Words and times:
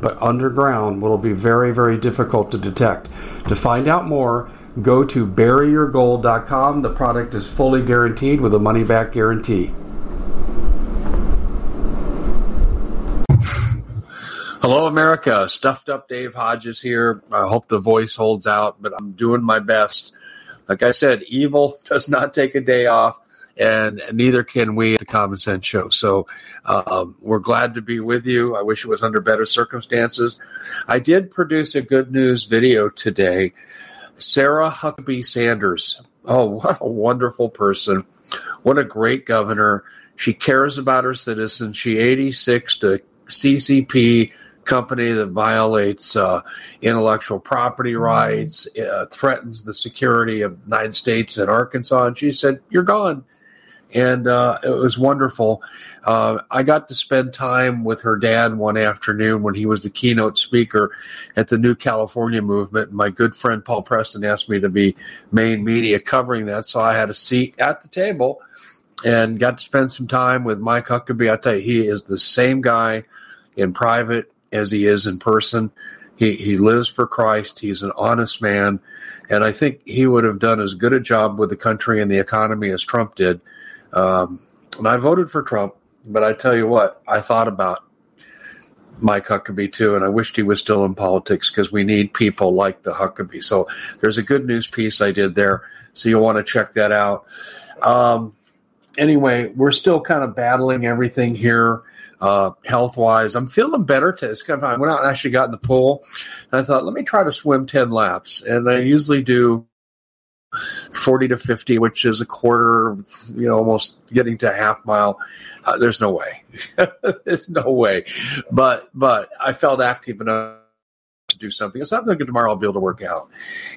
but 0.00 0.20
underground 0.20 1.00
will 1.00 1.18
be 1.18 1.32
very, 1.32 1.72
very 1.72 1.98
difficult 1.98 2.50
to 2.52 2.58
detect. 2.58 3.08
To 3.48 3.56
find 3.56 3.88
out 3.88 4.06
more, 4.06 4.50
go 4.82 5.04
to 5.04 5.26
buryyourgold.com. 5.26 6.82
The 6.82 6.92
product 6.92 7.34
is 7.34 7.46
fully 7.46 7.82
guaranteed 7.82 8.40
with 8.40 8.54
a 8.54 8.58
money 8.58 8.84
back 8.84 9.12
guarantee. 9.12 9.72
Hello, 14.60 14.86
America. 14.86 15.48
Stuffed 15.48 15.88
up 15.88 16.08
Dave 16.08 16.34
Hodges 16.34 16.82
here. 16.82 17.22
I 17.30 17.46
hope 17.46 17.68
the 17.68 17.78
voice 17.78 18.16
holds 18.16 18.46
out, 18.46 18.82
but 18.82 18.92
I'm 18.98 19.12
doing 19.12 19.42
my 19.42 19.60
best. 19.60 20.12
Like 20.68 20.82
I 20.82 20.90
said, 20.90 21.22
evil 21.28 21.78
does 21.84 22.08
not 22.08 22.34
take 22.34 22.54
a 22.54 22.60
day 22.60 22.86
off 22.86 23.20
and 23.56 24.02
neither 24.12 24.42
can 24.42 24.74
we 24.74 24.94
at 24.94 25.00
the 25.00 25.06
Common 25.06 25.38
Sense 25.38 25.64
Show. 25.64 25.88
So 25.88 26.26
um, 26.66 27.16
we're 27.20 27.38
glad 27.38 27.74
to 27.74 27.82
be 27.82 28.00
with 28.00 28.26
you. 28.26 28.56
I 28.56 28.62
wish 28.62 28.84
it 28.84 28.88
was 28.88 29.02
under 29.02 29.20
better 29.20 29.46
circumstances. 29.46 30.36
I 30.88 30.98
did 30.98 31.30
produce 31.30 31.74
a 31.74 31.82
good 31.82 32.12
news 32.12 32.44
video 32.44 32.88
today. 32.88 33.52
Sarah 34.16 34.70
Huckabee 34.70 35.24
Sanders. 35.24 36.00
Oh, 36.24 36.46
what 36.62 36.78
a 36.80 36.88
wonderful 36.88 37.48
person. 37.48 38.04
What 38.62 38.78
a 38.78 38.84
great 38.84 39.26
governor. 39.26 39.84
She 40.16 40.34
cares 40.34 40.76
about 40.76 41.04
her 41.04 41.14
citizens. 41.14 41.76
She 41.76 41.98
86 41.98 42.76
to 42.78 43.00
CCP 43.26 44.32
company 44.64 45.12
that 45.12 45.28
violates 45.28 46.16
uh, 46.16 46.42
intellectual 46.82 47.38
property 47.38 47.92
mm-hmm. 47.92 48.02
rights, 48.02 48.66
uh, 48.76 49.06
threatens 49.12 49.62
the 49.62 49.74
security 49.74 50.42
of 50.42 50.58
the 50.58 50.64
United 50.64 50.96
States 50.96 51.38
and 51.38 51.48
Arkansas. 51.48 52.06
And 52.06 52.18
she 52.18 52.32
said, 52.32 52.60
You're 52.70 52.82
gone 52.82 53.24
and 53.96 54.28
uh, 54.28 54.58
it 54.62 54.68
was 54.68 54.98
wonderful. 54.98 55.62
Uh, 56.04 56.42
I 56.50 56.62
got 56.62 56.88
to 56.88 56.94
spend 56.94 57.32
time 57.32 57.82
with 57.82 58.02
her 58.02 58.16
dad 58.16 58.54
one 58.54 58.76
afternoon 58.76 59.42
when 59.42 59.54
he 59.54 59.64
was 59.64 59.82
the 59.82 59.90
keynote 59.90 60.36
speaker 60.36 60.94
at 61.34 61.48
the 61.48 61.56
New 61.56 61.74
California 61.74 62.42
Movement. 62.42 62.92
My 62.92 63.08
good 63.08 63.34
friend 63.34 63.64
Paul 63.64 63.82
Preston 63.82 64.22
asked 64.22 64.50
me 64.50 64.60
to 64.60 64.68
be 64.68 64.96
main 65.32 65.64
media 65.64 65.98
covering 65.98 66.44
that, 66.46 66.66
so 66.66 66.78
I 66.78 66.92
had 66.92 67.08
a 67.08 67.14
seat 67.14 67.54
at 67.58 67.80
the 67.80 67.88
table 67.88 68.42
and 69.02 69.40
got 69.40 69.58
to 69.58 69.64
spend 69.64 69.90
some 69.90 70.08
time 70.08 70.44
with 70.44 70.60
Mike 70.60 70.88
Huckabee. 70.88 71.32
I 71.32 71.38
tell 71.38 71.56
you, 71.56 71.62
he 71.62 71.88
is 71.88 72.02
the 72.02 72.18
same 72.18 72.60
guy 72.60 73.04
in 73.56 73.72
private 73.72 74.30
as 74.52 74.70
he 74.70 74.86
is 74.86 75.06
in 75.06 75.18
person. 75.18 75.72
He 76.16 76.34
he 76.34 76.58
lives 76.58 76.88
for 76.88 77.06
Christ. 77.06 77.60
He's 77.60 77.82
an 77.82 77.92
honest 77.96 78.42
man, 78.42 78.78
and 79.30 79.42
I 79.42 79.52
think 79.52 79.80
he 79.86 80.06
would 80.06 80.24
have 80.24 80.38
done 80.38 80.60
as 80.60 80.74
good 80.74 80.92
a 80.92 81.00
job 81.00 81.38
with 81.38 81.48
the 81.48 81.56
country 81.56 82.02
and 82.02 82.10
the 82.10 82.18
economy 82.18 82.68
as 82.68 82.84
Trump 82.84 83.14
did. 83.14 83.40
Um, 83.96 84.40
and 84.78 84.86
I 84.86 84.96
voted 84.98 85.30
for 85.30 85.42
Trump, 85.42 85.74
but 86.04 86.22
I 86.22 86.34
tell 86.34 86.54
you 86.54 86.68
what, 86.68 87.02
I 87.08 87.20
thought 87.20 87.48
about 87.48 87.82
Mike 88.98 89.26
Huckabee 89.26 89.72
too, 89.72 89.96
and 89.96 90.04
I 90.04 90.08
wished 90.08 90.36
he 90.36 90.42
was 90.42 90.60
still 90.60 90.84
in 90.84 90.94
politics 90.94 91.50
because 91.50 91.72
we 91.72 91.82
need 91.82 92.12
people 92.12 92.54
like 92.54 92.82
the 92.82 92.92
Huckabee. 92.92 93.42
So 93.42 93.66
there's 94.00 94.18
a 94.18 94.22
good 94.22 94.46
news 94.46 94.66
piece 94.66 95.00
I 95.00 95.12
did 95.12 95.34
there, 95.34 95.62
so 95.94 96.10
you'll 96.10 96.22
want 96.22 96.36
to 96.36 96.44
check 96.44 96.74
that 96.74 96.92
out. 96.92 97.24
Um, 97.80 98.36
anyway, 98.98 99.48
we're 99.48 99.72
still 99.72 100.00
kind 100.00 100.22
of 100.22 100.36
battling 100.36 100.86
everything 100.86 101.34
here. 101.34 101.82
Uh, 102.18 102.52
health 102.64 102.96
wise, 102.96 103.34
I'm 103.34 103.46
feeling 103.46 103.84
better. 103.84 104.10
To, 104.10 104.30
it's 104.30 104.42
kind 104.42 104.62
of, 104.62 104.64
I 104.64 104.76
went 104.76 104.90
out 104.90 105.00
and 105.00 105.10
actually 105.10 105.32
got 105.32 105.46
in 105.46 105.50
the 105.50 105.58
pool. 105.58 106.02
I 106.50 106.62
thought, 106.62 106.84
let 106.84 106.94
me 106.94 107.02
try 107.02 107.22
to 107.24 107.32
swim 107.32 107.66
10 107.66 107.90
laps. 107.90 108.40
And 108.40 108.70
I 108.70 108.80
usually 108.80 109.22
do 109.22 109.66
40 110.92 111.28
to 111.28 111.36
50, 111.36 111.78
which 111.78 112.04
is 112.04 112.20
a 112.20 112.26
quarter, 112.26 112.96
you 113.34 113.48
know, 113.48 113.58
almost 113.58 114.00
getting 114.12 114.38
to 114.38 114.50
a 114.50 114.54
half 114.54 114.84
mile. 114.84 115.18
Uh, 115.64 115.78
there's 115.78 116.00
no 116.00 116.12
way. 116.12 116.42
there's 117.24 117.48
no 117.48 117.70
way. 117.70 118.04
But, 118.50 118.88
but 118.94 119.30
I 119.40 119.52
felt 119.52 119.80
active 119.80 120.20
enough 120.20 120.58
to 121.28 121.38
do 121.38 121.50
something. 121.50 121.80
It's 121.80 121.90
something 121.90 122.16
good 122.16 122.26
tomorrow 122.26 122.50
I'll 122.50 122.56
be 122.56 122.66
able 122.66 122.74
to 122.74 122.80
work 122.80 123.02
out. 123.02 123.28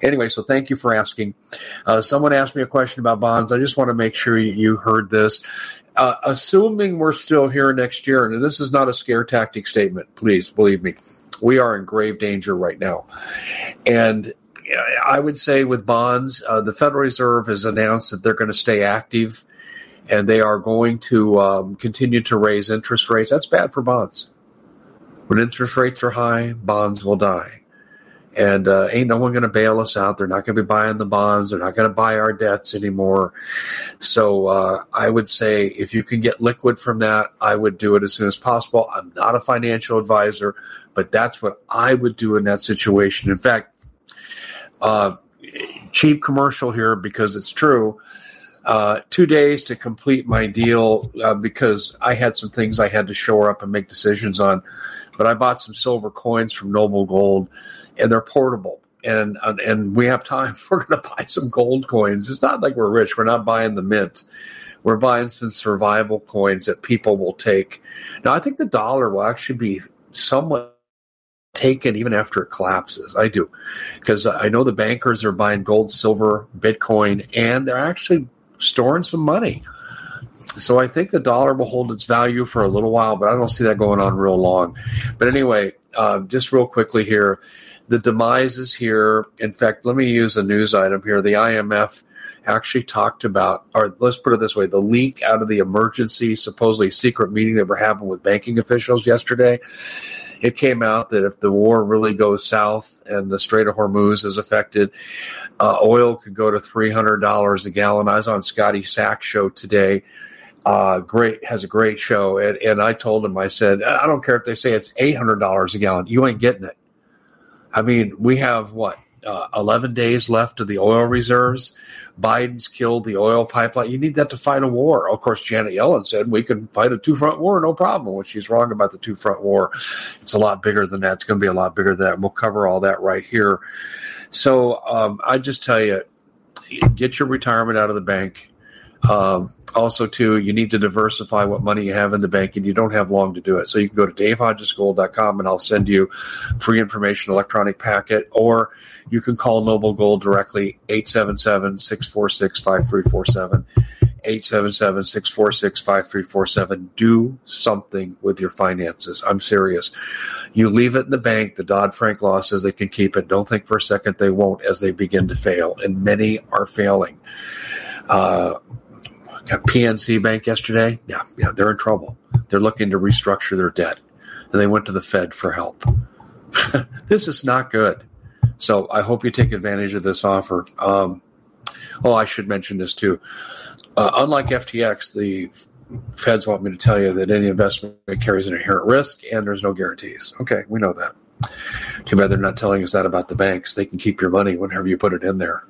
Anyway, 0.01 0.29
so 0.29 0.43
thank 0.43 0.69
you 0.69 0.75
for 0.75 0.93
asking. 0.93 1.33
Uh, 1.85 2.01
someone 2.01 2.33
asked 2.33 2.55
me 2.55 2.61
a 2.61 2.67
question 2.67 2.99
about 3.01 3.19
bonds. 3.19 3.51
I 3.51 3.57
just 3.57 3.77
want 3.77 3.89
to 3.89 3.93
make 3.93 4.15
sure 4.15 4.37
you 4.37 4.77
heard 4.77 5.09
this. 5.09 5.41
Uh, 5.95 6.15
assuming 6.23 6.97
we're 6.97 7.11
still 7.11 7.49
here 7.49 7.73
next 7.73 8.07
year, 8.07 8.25
and 8.25 8.41
this 8.41 8.59
is 8.59 8.71
not 8.71 8.87
a 8.87 8.93
scare 8.93 9.23
tactic 9.23 9.67
statement, 9.67 10.13
please 10.15 10.49
believe 10.49 10.81
me, 10.83 10.93
we 11.41 11.59
are 11.59 11.75
in 11.75 11.85
grave 11.85 12.19
danger 12.19 12.55
right 12.55 12.79
now. 12.79 13.05
And 13.85 14.33
I 15.03 15.19
would 15.19 15.37
say 15.37 15.63
with 15.63 15.85
bonds, 15.85 16.43
uh, 16.47 16.61
the 16.61 16.73
Federal 16.73 17.03
Reserve 17.03 17.47
has 17.47 17.65
announced 17.65 18.11
that 18.11 18.23
they're 18.23 18.33
going 18.33 18.49
to 18.49 18.53
stay 18.53 18.83
active 18.83 19.43
and 20.09 20.27
they 20.27 20.41
are 20.41 20.59
going 20.59 20.99
to 20.99 21.39
um, 21.39 21.75
continue 21.75 22.21
to 22.23 22.37
raise 22.37 22.69
interest 22.69 23.09
rates. 23.09 23.31
That's 23.31 23.45
bad 23.45 23.73
for 23.73 23.81
bonds. 23.81 24.31
When 25.27 25.39
interest 25.39 25.77
rates 25.77 26.03
are 26.03 26.09
high, 26.09 26.53
bonds 26.53 27.05
will 27.05 27.15
die. 27.15 27.61
And 28.35 28.67
uh, 28.67 28.87
ain't 28.91 29.07
no 29.07 29.17
one 29.17 29.31
going 29.31 29.43
to 29.43 29.49
bail 29.49 29.79
us 29.79 29.97
out. 29.97 30.17
They're 30.17 30.27
not 30.27 30.45
going 30.45 30.55
to 30.55 30.63
be 30.63 30.67
buying 30.67 30.97
the 30.97 31.05
bonds. 31.05 31.49
They're 31.49 31.59
not 31.59 31.75
going 31.75 31.89
to 31.89 31.93
buy 31.93 32.19
our 32.19 32.31
debts 32.31 32.73
anymore. 32.73 33.33
So 33.99 34.47
uh, 34.47 34.83
I 34.93 35.09
would 35.09 35.27
say 35.27 35.67
if 35.67 35.93
you 35.93 36.03
can 36.03 36.21
get 36.21 36.39
liquid 36.39 36.79
from 36.79 36.99
that, 36.99 37.27
I 37.41 37.55
would 37.55 37.77
do 37.77 37.95
it 37.95 38.03
as 38.03 38.13
soon 38.13 38.27
as 38.27 38.37
possible. 38.37 38.89
I'm 38.93 39.11
not 39.15 39.35
a 39.35 39.41
financial 39.41 39.99
advisor, 39.99 40.55
but 40.93 41.11
that's 41.11 41.41
what 41.41 41.61
I 41.69 41.93
would 41.93 42.15
do 42.15 42.35
in 42.35 42.43
that 42.45 42.61
situation. 42.61 43.29
In 43.31 43.39
fact, 43.39 43.73
uh, 44.81 45.15
cheap 45.91 46.23
commercial 46.23 46.71
here 46.71 46.95
because 46.95 47.35
it's 47.35 47.51
true. 47.51 47.99
Uh, 48.65 49.01
two 49.09 49.25
days 49.25 49.63
to 49.63 49.75
complete 49.75 50.27
my 50.27 50.45
deal 50.45 51.09
uh, 51.23 51.33
because 51.33 51.95
I 52.01 52.13
had 52.13 52.35
some 52.35 52.49
things 52.49 52.79
I 52.79 52.87
had 52.87 53.07
to 53.07 53.13
shore 53.13 53.49
up 53.49 53.63
and 53.63 53.71
make 53.71 53.87
decisions 53.87 54.39
on. 54.39 54.61
But 55.17 55.27
I 55.27 55.33
bought 55.33 55.61
some 55.61 55.73
silver 55.73 56.11
coins 56.11 56.53
from 56.53 56.71
Noble 56.71 57.05
Gold, 57.05 57.47
and 57.97 58.11
they're 58.11 58.21
portable. 58.21 58.81
And 59.03 59.37
and 59.43 59.95
we 59.95 60.05
have 60.07 60.23
time. 60.23 60.55
We're 60.69 60.83
going 60.83 61.01
to 61.01 61.09
buy 61.09 61.25
some 61.25 61.49
gold 61.49 61.87
coins. 61.87 62.29
It's 62.29 62.41
not 62.41 62.61
like 62.61 62.75
we're 62.75 62.89
rich. 62.89 63.17
We're 63.17 63.23
not 63.23 63.45
buying 63.45 63.75
the 63.75 63.81
mint. 63.81 64.25
We're 64.83 64.97
buying 64.97 65.29
some 65.29 65.49
survival 65.49 66.19
coins 66.21 66.65
that 66.65 66.81
people 66.81 67.17
will 67.17 67.33
take. 67.33 67.81
Now, 68.23 68.33
I 68.33 68.39
think 68.39 68.57
the 68.57 68.65
dollar 68.65 69.09
will 69.09 69.23
actually 69.23 69.57
be 69.57 69.81
somewhat 70.11 70.78
taken 71.53 71.95
even 71.95 72.13
after 72.13 72.43
it 72.43 72.47
collapses. 72.47 73.15
I 73.15 73.27
do. 73.27 73.49
Because 73.99 74.25
I 74.25 74.49
know 74.49 74.63
the 74.63 74.71
bankers 74.71 75.23
are 75.23 75.31
buying 75.31 75.63
gold, 75.63 75.91
silver, 75.91 76.47
Bitcoin, 76.57 77.27
and 77.35 77.67
they're 77.67 77.77
actually 77.77 78.27
storing 78.57 79.03
some 79.03 79.21
money. 79.21 79.63
So 80.57 80.79
I 80.79 80.87
think 80.87 81.11
the 81.11 81.19
dollar 81.19 81.53
will 81.53 81.67
hold 81.67 81.91
its 81.91 82.05
value 82.05 82.45
for 82.45 82.63
a 82.63 82.67
little 82.67 82.91
while, 82.91 83.15
but 83.15 83.29
I 83.29 83.35
don't 83.35 83.49
see 83.49 83.63
that 83.65 83.77
going 83.77 83.99
on 83.99 84.15
real 84.15 84.37
long. 84.37 84.77
But 85.17 85.27
anyway, 85.27 85.73
uh, 85.95 86.21
just 86.21 86.51
real 86.51 86.67
quickly 86.67 87.05
here, 87.05 87.39
the 87.87 87.99
demise 87.99 88.57
is 88.57 88.73
here. 88.73 89.25
In 89.37 89.53
fact, 89.53 89.85
let 89.85 89.95
me 89.95 90.07
use 90.07 90.37
a 90.37 90.43
news 90.43 90.73
item 90.73 91.01
here. 91.03 91.21
The 91.21 91.33
IMF 91.33 92.03
actually 92.45 92.83
talked 92.83 93.23
about, 93.23 93.65
or 93.75 93.95
let's 93.99 94.17
put 94.17 94.33
it 94.33 94.39
this 94.39 94.55
way, 94.55 94.65
the 94.65 94.81
leak 94.81 95.21
out 95.23 95.41
of 95.41 95.47
the 95.47 95.59
emergency, 95.59 96.35
supposedly 96.35 96.89
secret 96.89 97.31
meeting 97.31 97.55
that 97.55 97.67
we're 97.67 97.75
having 97.75 98.07
with 98.07 98.23
banking 98.23 98.59
officials 98.59 99.05
yesterday 99.05 99.59
it 100.41 100.55
came 100.55 100.81
out 100.81 101.09
that 101.09 101.25
if 101.25 101.39
the 101.39 101.51
war 101.51 101.83
really 101.83 102.13
goes 102.13 102.45
south 102.45 103.01
and 103.05 103.31
the 103.31 103.39
Strait 103.39 103.67
of 103.67 103.75
Hormuz 103.75 104.25
is 104.25 104.37
affected, 104.37 104.91
uh, 105.59 105.77
oil 105.81 106.15
could 106.15 106.33
go 106.33 106.51
to 106.51 106.59
three 106.59 106.91
hundred 106.91 107.17
dollars 107.17 107.65
a 107.65 107.71
gallon. 107.71 108.07
I 108.07 108.17
was 108.17 108.27
on 108.27 108.41
Scotty 108.41 108.83
Sack's 108.83 109.25
show 109.25 109.49
today. 109.49 110.03
Uh, 110.65 110.99
great 110.99 111.43
has 111.45 111.63
a 111.63 111.67
great 111.67 111.99
show, 111.99 112.37
and, 112.37 112.57
and 112.57 112.81
I 112.81 112.93
told 112.93 113.25
him 113.25 113.37
I 113.37 113.47
said 113.47 113.81
I 113.81 114.05
don't 114.05 114.23
care 114.23 114.35
if 114.35 114.45
they 114.45 114.55
say 114.55 114.73
it's 114.73 114.93
eight 114.97 115.15
hundred 115.15 115.39
dollars 115.39 115.75
a 115.75 115.79
gallon, 115.79 116.07
you 116.07 116.25
ain't 116.27 116.39
getting 116.39 116.63
it. 116.63 116.77
I 117.73 117.81
mean, 117.81 118.15
we 118.19 118.37
have 118.37 118.73
what 118.73 118.97
uh, 119.25 119.47
11 119.55 119.93
days 119.93 120.29
left 120.29 120.59
of 120.59 120.67
the 120.67 120.79
oil 120.79 121.03
reserves. 121.03 121.75
Biden's 122.19 122.67
killed 122.67 123.05
the 123.05 123.17
oil 123.17 123.45
pipeline. 123.45 123.89
You 123.89 123.97
need 123.97 124.15
that 124.15 124.29
to 124.31 124.37
fight 124.37 124.63
a 124.63 124.67
war. 124.67 125.09
Of 125.09 125.21
course, 125.21 125.43
Janet 125.43 125.73
Yellen 125.73 126.05
said 126.05 126.29
we 126.29 126.43
can 126.43 126.67
fight 126.67 126.91
a 126.91 126.97
two 126.97 127.15
front 127.15 127.39
war, 127.39 127.61
no 127.61 127.73
problem. 127.73 128.13
Well, 128.13 128.23
she's 128.23 128.49
wrong 128.49 128.71
about 128.71 128.91
the 128.91 128.97
two 128.97 129.15
front 129.15 129.41
war. 129.41 129.71
It's 130.21 130.33
a 130.33 130.39
lot 130.39 130.61
bigger 130.61 130.85
than 130.85 131.01
that. 131.01 131.13
It's 131.13 131.23
going 131.23 131.39
to 131.39 131.43
be 131.43 131.47
a 131.47 131.53
lot 131.53 131.75
bigger 131.75 131.95
than 131.95 132.07
that. 132.07 132.19
We'll 132.19 132.29
cover 132.29 132.67
all 132.67 132.81
that 132.81 133.01
right 133.01 133.23
here. 133.23 133.59
So 134.31 134.81
um, 134.85 135.19
I 135.25 135.37
just 135.37 135.63
tell 135.63 135.81
you, 135.81 136.03
get 136.95 137.19
your 137.19 137.27
retirement 137.27 137.77
out 137.77 137.89
of 137.89 137.95
the 137.95 138.01
bank. 138.01 138.51
Um, 139.09 139.53
also, 139.75 140.07
too, 140.07 140.37
you 140.37 140.53
need 140.53 140.71
to 140.71 140.79
diversify 140.79 141.45
what 141.45 141.63
money 141.63 141.85
you 141.85 141.93
have 141.93 142.13
in 142.13 142.21
the 142.21 142.27
bank, 142.27 142.55
and 142.55 142.65
you 142.65 142.73
don't 142.73 142.93
have 142.93 143.11
long 143.11 143.33
to 143.33 143.41
do 143.41 143.57
it. 143.57 143.67
So 143.67 143.79
you 143.79 143.89
can 143.89 143.95
go 143.95 144.05
to 144.05 144.13
davehodgesgold.com, 144.13 145.39
and 145.39 145.47
I'll 145.47 145.59
send 145.59 145.87
you 145.87 146.07
free 146.59 146.79
information 146.79 147.33
electronic 147.33 147.79
packet, 147.79 148.27
or 148.31 148.69
you 149.09 149.21
can 149.21 149.35
call 149.35 149.63
Noble 149.63 149.93
Gold 149.93 150.21
directly, 150.21 150.77
877-646-5347. 150.87 153.65
877-646-5347. 154.27 156.89
Do 156.95 157.37
something 157.45 158.15
with 158.21 158.39
your 158.39 158.49
finances. 158.49 159.23
I'm 159.25 159.39
serious. 159.39 159.91
You 160.53 160.69
leave 160.69 160.95
it 160.95 161.05
in 161.05 161.11
the 161.11 161.17
bank. 161.17 161.55
The 161.55 161.63
Dodd-Frank 161.63 162.21
law 162.21 162.41
says 162.41 162.63
they 162.63 162.73
can 162.73 162.89
keep 162.89 163.15
it. 163.15 163.27
Don't 163.27 163.47
think 163.47 163.65
for 163.65 163.77
a 163.77 163.81
second 163.81 164.17
they 164.17 164.29
won't 164.29 164.63
as 164.63 164.81
they 164.81 164.91
begin 164.91 165.27
to 165.29 165.35
fail. 165.35 165.77
And 165.83 166.03
many 166.03 166.39
are 166.51 166.65
failing. 166.65 167.19
Uh, 168.07 168.55
PNC 169.57 170.21
Bank 170.21 170.45
yesterday. 170.45 170.99
Yeah, 171.07 171.23
yeah, 171.37 171.51
they're 171.51 171.71
in 171.71 171.77
trouble. 171.77 172.17
They're 172.49 172.59
looking 172.59 172.91
to 172.91 172.99
restructure 172.99 173.57
their 173.57 173.71
debt. 173.71 173.99
And 174.51 174.59
they 174.59 174.67
went 174.67 174.85
to 174.87 174.91
the 174.91 175.01
Fed 175.01 175.33
for 175.33 175.51
help. 175.51 175.83
this 177.07 177.27
is 177.27 177.43
not 177.43 177.71
good. 177.71 178.03
So 178.57 178.87
I 178.91 179.01
hope 179.01 179.23
you 179.23 179.31
take 179.31 179.51
advantage 179.51 179.93
of 179.93 180.03
this 180.03 180.23
offer. 180.23 180.65
Um, 180.77 181.21
oh, 182.03 182.13
I 182.13 182.25
should 182.25 182.47
mention 182.47 182.77
this 182.77 182.93
too. 182.93 183.19
Uh, 183.95 184.11
unlike 184.15 184.47
FTX, 184.47 185.13
the 185.13 185.49
feds 186.17 186.45
want 186.45 186.61
me 186.61 186.71
to 186.71 186.77
tell 186.77 186.99
you 186.99 187.13
that 187.13 187.31
any 187.31 187.47
investment 187.47 187.97
carries 188.21 188.47
an 188.47 188.53
inherent 188.53 188.87
risk 188.87 189.21
and 189.31 189.45
there's 189.45 189.63
no 189.63 189.73
guarantees. 189.73 190.33
Okay, 190.39 190.63
we 190.67 190.79
know 190.79 190.93
that. 190.93 191.15
Too 192.05 192.15
bad 192.15 192.29
they're 192.29 192.37
not 192.37 192.57
telling 192.57 192.83
us 192.83 192.91
that 192.93 193.05
about 193.05 193.27
the 193.27 193.35
banks. 193.35 193.73
They 193.73 193.85
can 193.85 193.97
keep 193.97 194.21
your 194.21 194.29
money 194.29 194.57
whenever 194.57 194.87
you 194.87 194.97
put 194.97 195.13
it 195.13 195.23
in 195.23 195.37
there. 195.37 195.63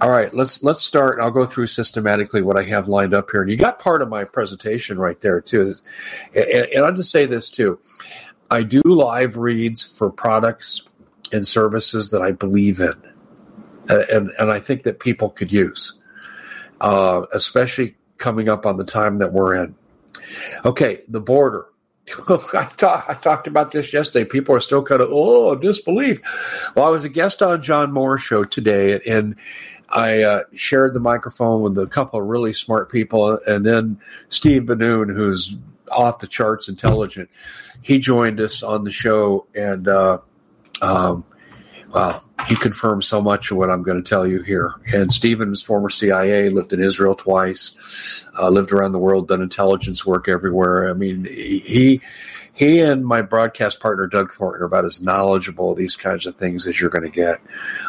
All 0.00 0.10
right, 0.10 0.34
let's 0.34 0.62
let's 0.62 0.82
start. 0.82 1.20
I'll 1.20 1.30
go 1.30 1.46
through 1.46 1.68
systematically 1.68 2.42
what 2.42 2.58
I 2.58 2.64
have 2.64 2.88
lined 2.88 3.14
up 3.14 3.30
here, 3.30 3.42
and 3.42 3.50
you 3.50 3.56
got 3.56 3.78
part 3.78 4.02
of 4.02 4.08
my 4.08 4.24
presentation 4.24 4.98
right 4.98 5.20
there 5.20 5.40
too. 5.40 5.74
And, 6.34 6.44
and 6.44 6.84
I'll 6.84 6.94
just 6.94 7.10
say 7.10 7.26
this 7.26 7.50
too: 7.50 7.78
I 8.50 8.62
do 8.62 8.82
live 8.84 9.36
reads 9.36 9.82
for 9.82 10.10
products 10.10 10.82
and 11.32 11.46
services 11.46 12.10
that 12.10 12.22
I 12.22 12.32
believe 12.32 12.80
in, 12.80 12.94
and 13.88 14.30
and 14.38 14.50
I 14.50 14.60
think 14.60 14.84
that 14.84 14.98
people 14.98 15.30
could 15.30 15.52
use, 15.52 16.00
uh, 16.80 17.22
especially 17.32 17.94
coming 18.18 18.48
up 18.48 18.66
on 18.66 18.76
the 18.76 18.84
time 18.84 19.18
that 19.18 19.32
we're 19.32 19.54
in. 19.54 19.74
Okay, 20.64 21.02
the 21.08 21.20
border. 21.20 21.66
I, 22.28 22.68
talk, 22.76 23.06
I 23.08 23.14
talked 23.14 23.46
about 23.46 23.72
this 23.72 23.92
yesterday. 23.92 24.28
People 24.28 24.54
are 24.54 24.60
still 24.60 24.82
kind 24.82 25.00
of 25.00 25.08
oh 25.10 25.54
disbelief. 25.54 26.20
Well, 26.74 26.86
I 26.86 26.90
was 26.90 27.04
a 27.04 27.08
guest 27.08 27.42
on 27.42 27.62
John 27.62 27.92
Moore's 27.92 28.22
show 28.22 28.44
today, 28.44 29.00
and 29.06 29.36
I 29.88 30.22
uh, 30.22 30.42
shared 30.54 30.94
the 30.94 31.00
microphone 31.00 31.62
with 31.62 31.78
a 31.78 31.86
couple 31.86 32.20
of 32.20 32.26
really 32.26 32.52
smart 32.52 32.90
people, 32.90 33.38
and 33.46 33.64
then 33.64 34.00
Steve 34.30 34.66
Ben-Nun, 34.66 35.10
who's 35.10 35.56
off 35.90 36.18
the 36.18 36.26
charts 36.26 36.68
intelligent. 36.68 37.30
He 37.82 37.98
joined 37.98 38.40
us 38.40 38.62
on 38.62 38.84
the 38.84 38.90
show, 38.90 39.46
and 39.54 39.86
uh, 39.86 40.18
um, 40.80 41.24
well, 41.92 42.24
he 42.48 42.56
confirmed 42.56 43.04
so 43.04 43.20
much 43.20 43.50
of 43.50 43.56
what 43.56 43.70
I'm 43.70 43.82
going 43.82 44.02
to 44.02 44.08
tell 44.08 44.26
you 44.26 44.42
here. 44.42 44.72
And 44.94 45.12
Stephen's 45.12 45.62
former 45.62 45.90
CIA, 45.90 46.48
lived 46.48 46.72
in 46.72 46.82
Israel 46.82 47.14
twice, 47.14 48.26
uh, 48.38 48.48
lived 48.48 48.72
around 48.72 48.92
the 48.92 48.98
world, 48.98 49.28
done 49.28 49.42
intelligence 49.42 50.04
work 50.04 50.28
everywhere. 50.28 50.88
I 50.90 50.94
mean, 50.94 51.24
he 51.24 52.00
he 52.54 52.80
and 52.80 53.04
my 53.04 53.22
broadcast 53.22 53.80
partner 53.80 54.06
Doug 54.06 54.32
Thornton 54.32 54.62
are 54.62 54.66
about 54.66 54.84
as 54.84 55.02
knowledgeable 55.02 55.72
of 55.72 55.78
these 55.78 55.96
kinds 55.96 56.26
of 56.26 56.36
things 56.36 56.66
as 56.66 56.80
you're 56.80 56.90
going 56.90 57.04
to 57.04 57.10
get. 57.10 57.38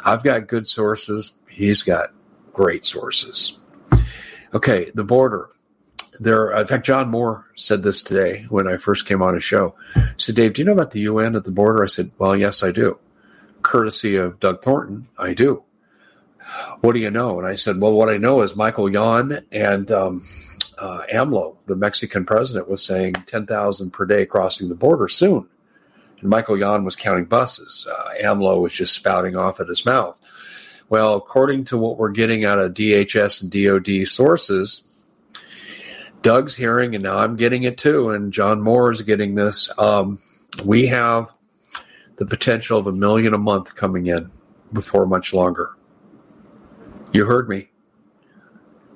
I've 0.05 0.23
got 0.23 0.47
good 0.47 0.67
sources. 0.67 1.33
He's 1.49 1.83
got 1.83 2.11
great 2.53 2.85
sources. 2.85 3.59
Okay, 4.53 4.91
the 4.93 5.03
border. 5.03 5.49
There, 6.19 6.51
in 6.51 6.67
fact, 6.67 6.85
John 6.85 7.09
Moore 7.09 7.45
said 7.55 7.81
this 7.81 8.03
today 8.03 8.45
when 8.49 8.67
I 8.67 8.77
first 8.77 9.07
came 9.07 9.21
on 9.21 9.33
his 9.33 9.43
show. 9.43 9.75
He 9.95 10.01
said, 10.17 10.35
"Dave, 10.35 10.53
do 10.53 10.61
you 10.61 10.65
know 10.65 10.73
about 10.73 10.91
the 10.91 11.01
UN 11.01 11.35
at 11.35 11.43
the 11.43 11.51
border?" 11.51 11.83
I 11.83 11.87
said, 11.87 12.11
"Well, 12.19 12.35
yes, 12.35 12.61
I 12.61 12.71
do." 12.71 12.99
Courtesy 13.63 14.15
of 14.15 14.39
Doug 14.39 14.61
Thornton, 14.61 15.07
I 15.17 15.33
do. 15.33 15.63
What 16.81 16.93
do 16.93 16.99
you 16.99 17.09
know? 17.09 17.39
And 17.39 17.47
I 17.47 17.55
said, 17.55 17.79
well, 17.79 17.93
what 17.93 18.09
I 18.09 18.17
know 18.17 18.41
is 18.41 18.55
Michael 18.55 18.89
Yon 18.89 19.39
and 19.51 19.91
um, 19.91 20.27
uh, 20.77 21.03
AMLO, 21.11 21.57
the 21.65 21.75
Mexican 21.75 22.25
president, 22.25 22.69
was 22.69 22.85
saying 22.85 23.13
10,000 23.13 23.91
per 23.91 24.05
day 24.05 24.25
crossing 24.25 24.69
the 24.69 24.75
border 24.75 25.07
soon. 25.07 25.47
And 26.19 26.29
Michael 26.29 26.57
Yon 26.57 26.85
was 26.85 26.95
counting 26.95 27.25
buses. 27.25 27.87
Uh, 27.89 28.09
AMLO 28.23 28.61
was 28.61 28.73
just 28.73 28.93
spouting 28.93 29.35
off 29.35 29.59
at 29.59 29.67
his 29.67 29.85
mouth. 29.85 30.19
Well, 30.89 31.15
according 31.15 31.65
to 31.65 31.77
what 31.77 31.97
we're 31.97 32.11
getting 32.11 32.45
out 32.45 32.59
of 32.59 32.73
DHS 32.73 33.41
and 33.41 33.51
DOD 33.51 34.07
sources, 34.07 34.83
Doug's 36.21 36.55
hearing, 36.55 36.95
and 36.95 37.03
now 37.03 37.17
I'm 37.17 37.35
getting 37.35 37.63
it 37.63 37.77
too, 37.77 38.11
and 38.11 38.31
John 38.31 38.61
Moore 38.61 38.91
is 38.91 39.01
getting 39.01 39.35
this. 39.35 39.69
Um, 39.77 40.19
we 40.65 40.87
have 40.87 41.33
the 42.17 42.25
potential 42.25 42.77
of 42.77 42.87
a 42.87 42.91
million 42.91 43.33
a 43.33 43.37
month 43.37 43.75
coming 43.75 44.07
in 44.07 44.31
before 44.71 45.05
much 45.05 45.33
longer. 45.33 45.71
You 47.11 47.25
heard 47.25 47.47
me. 47.47 47.69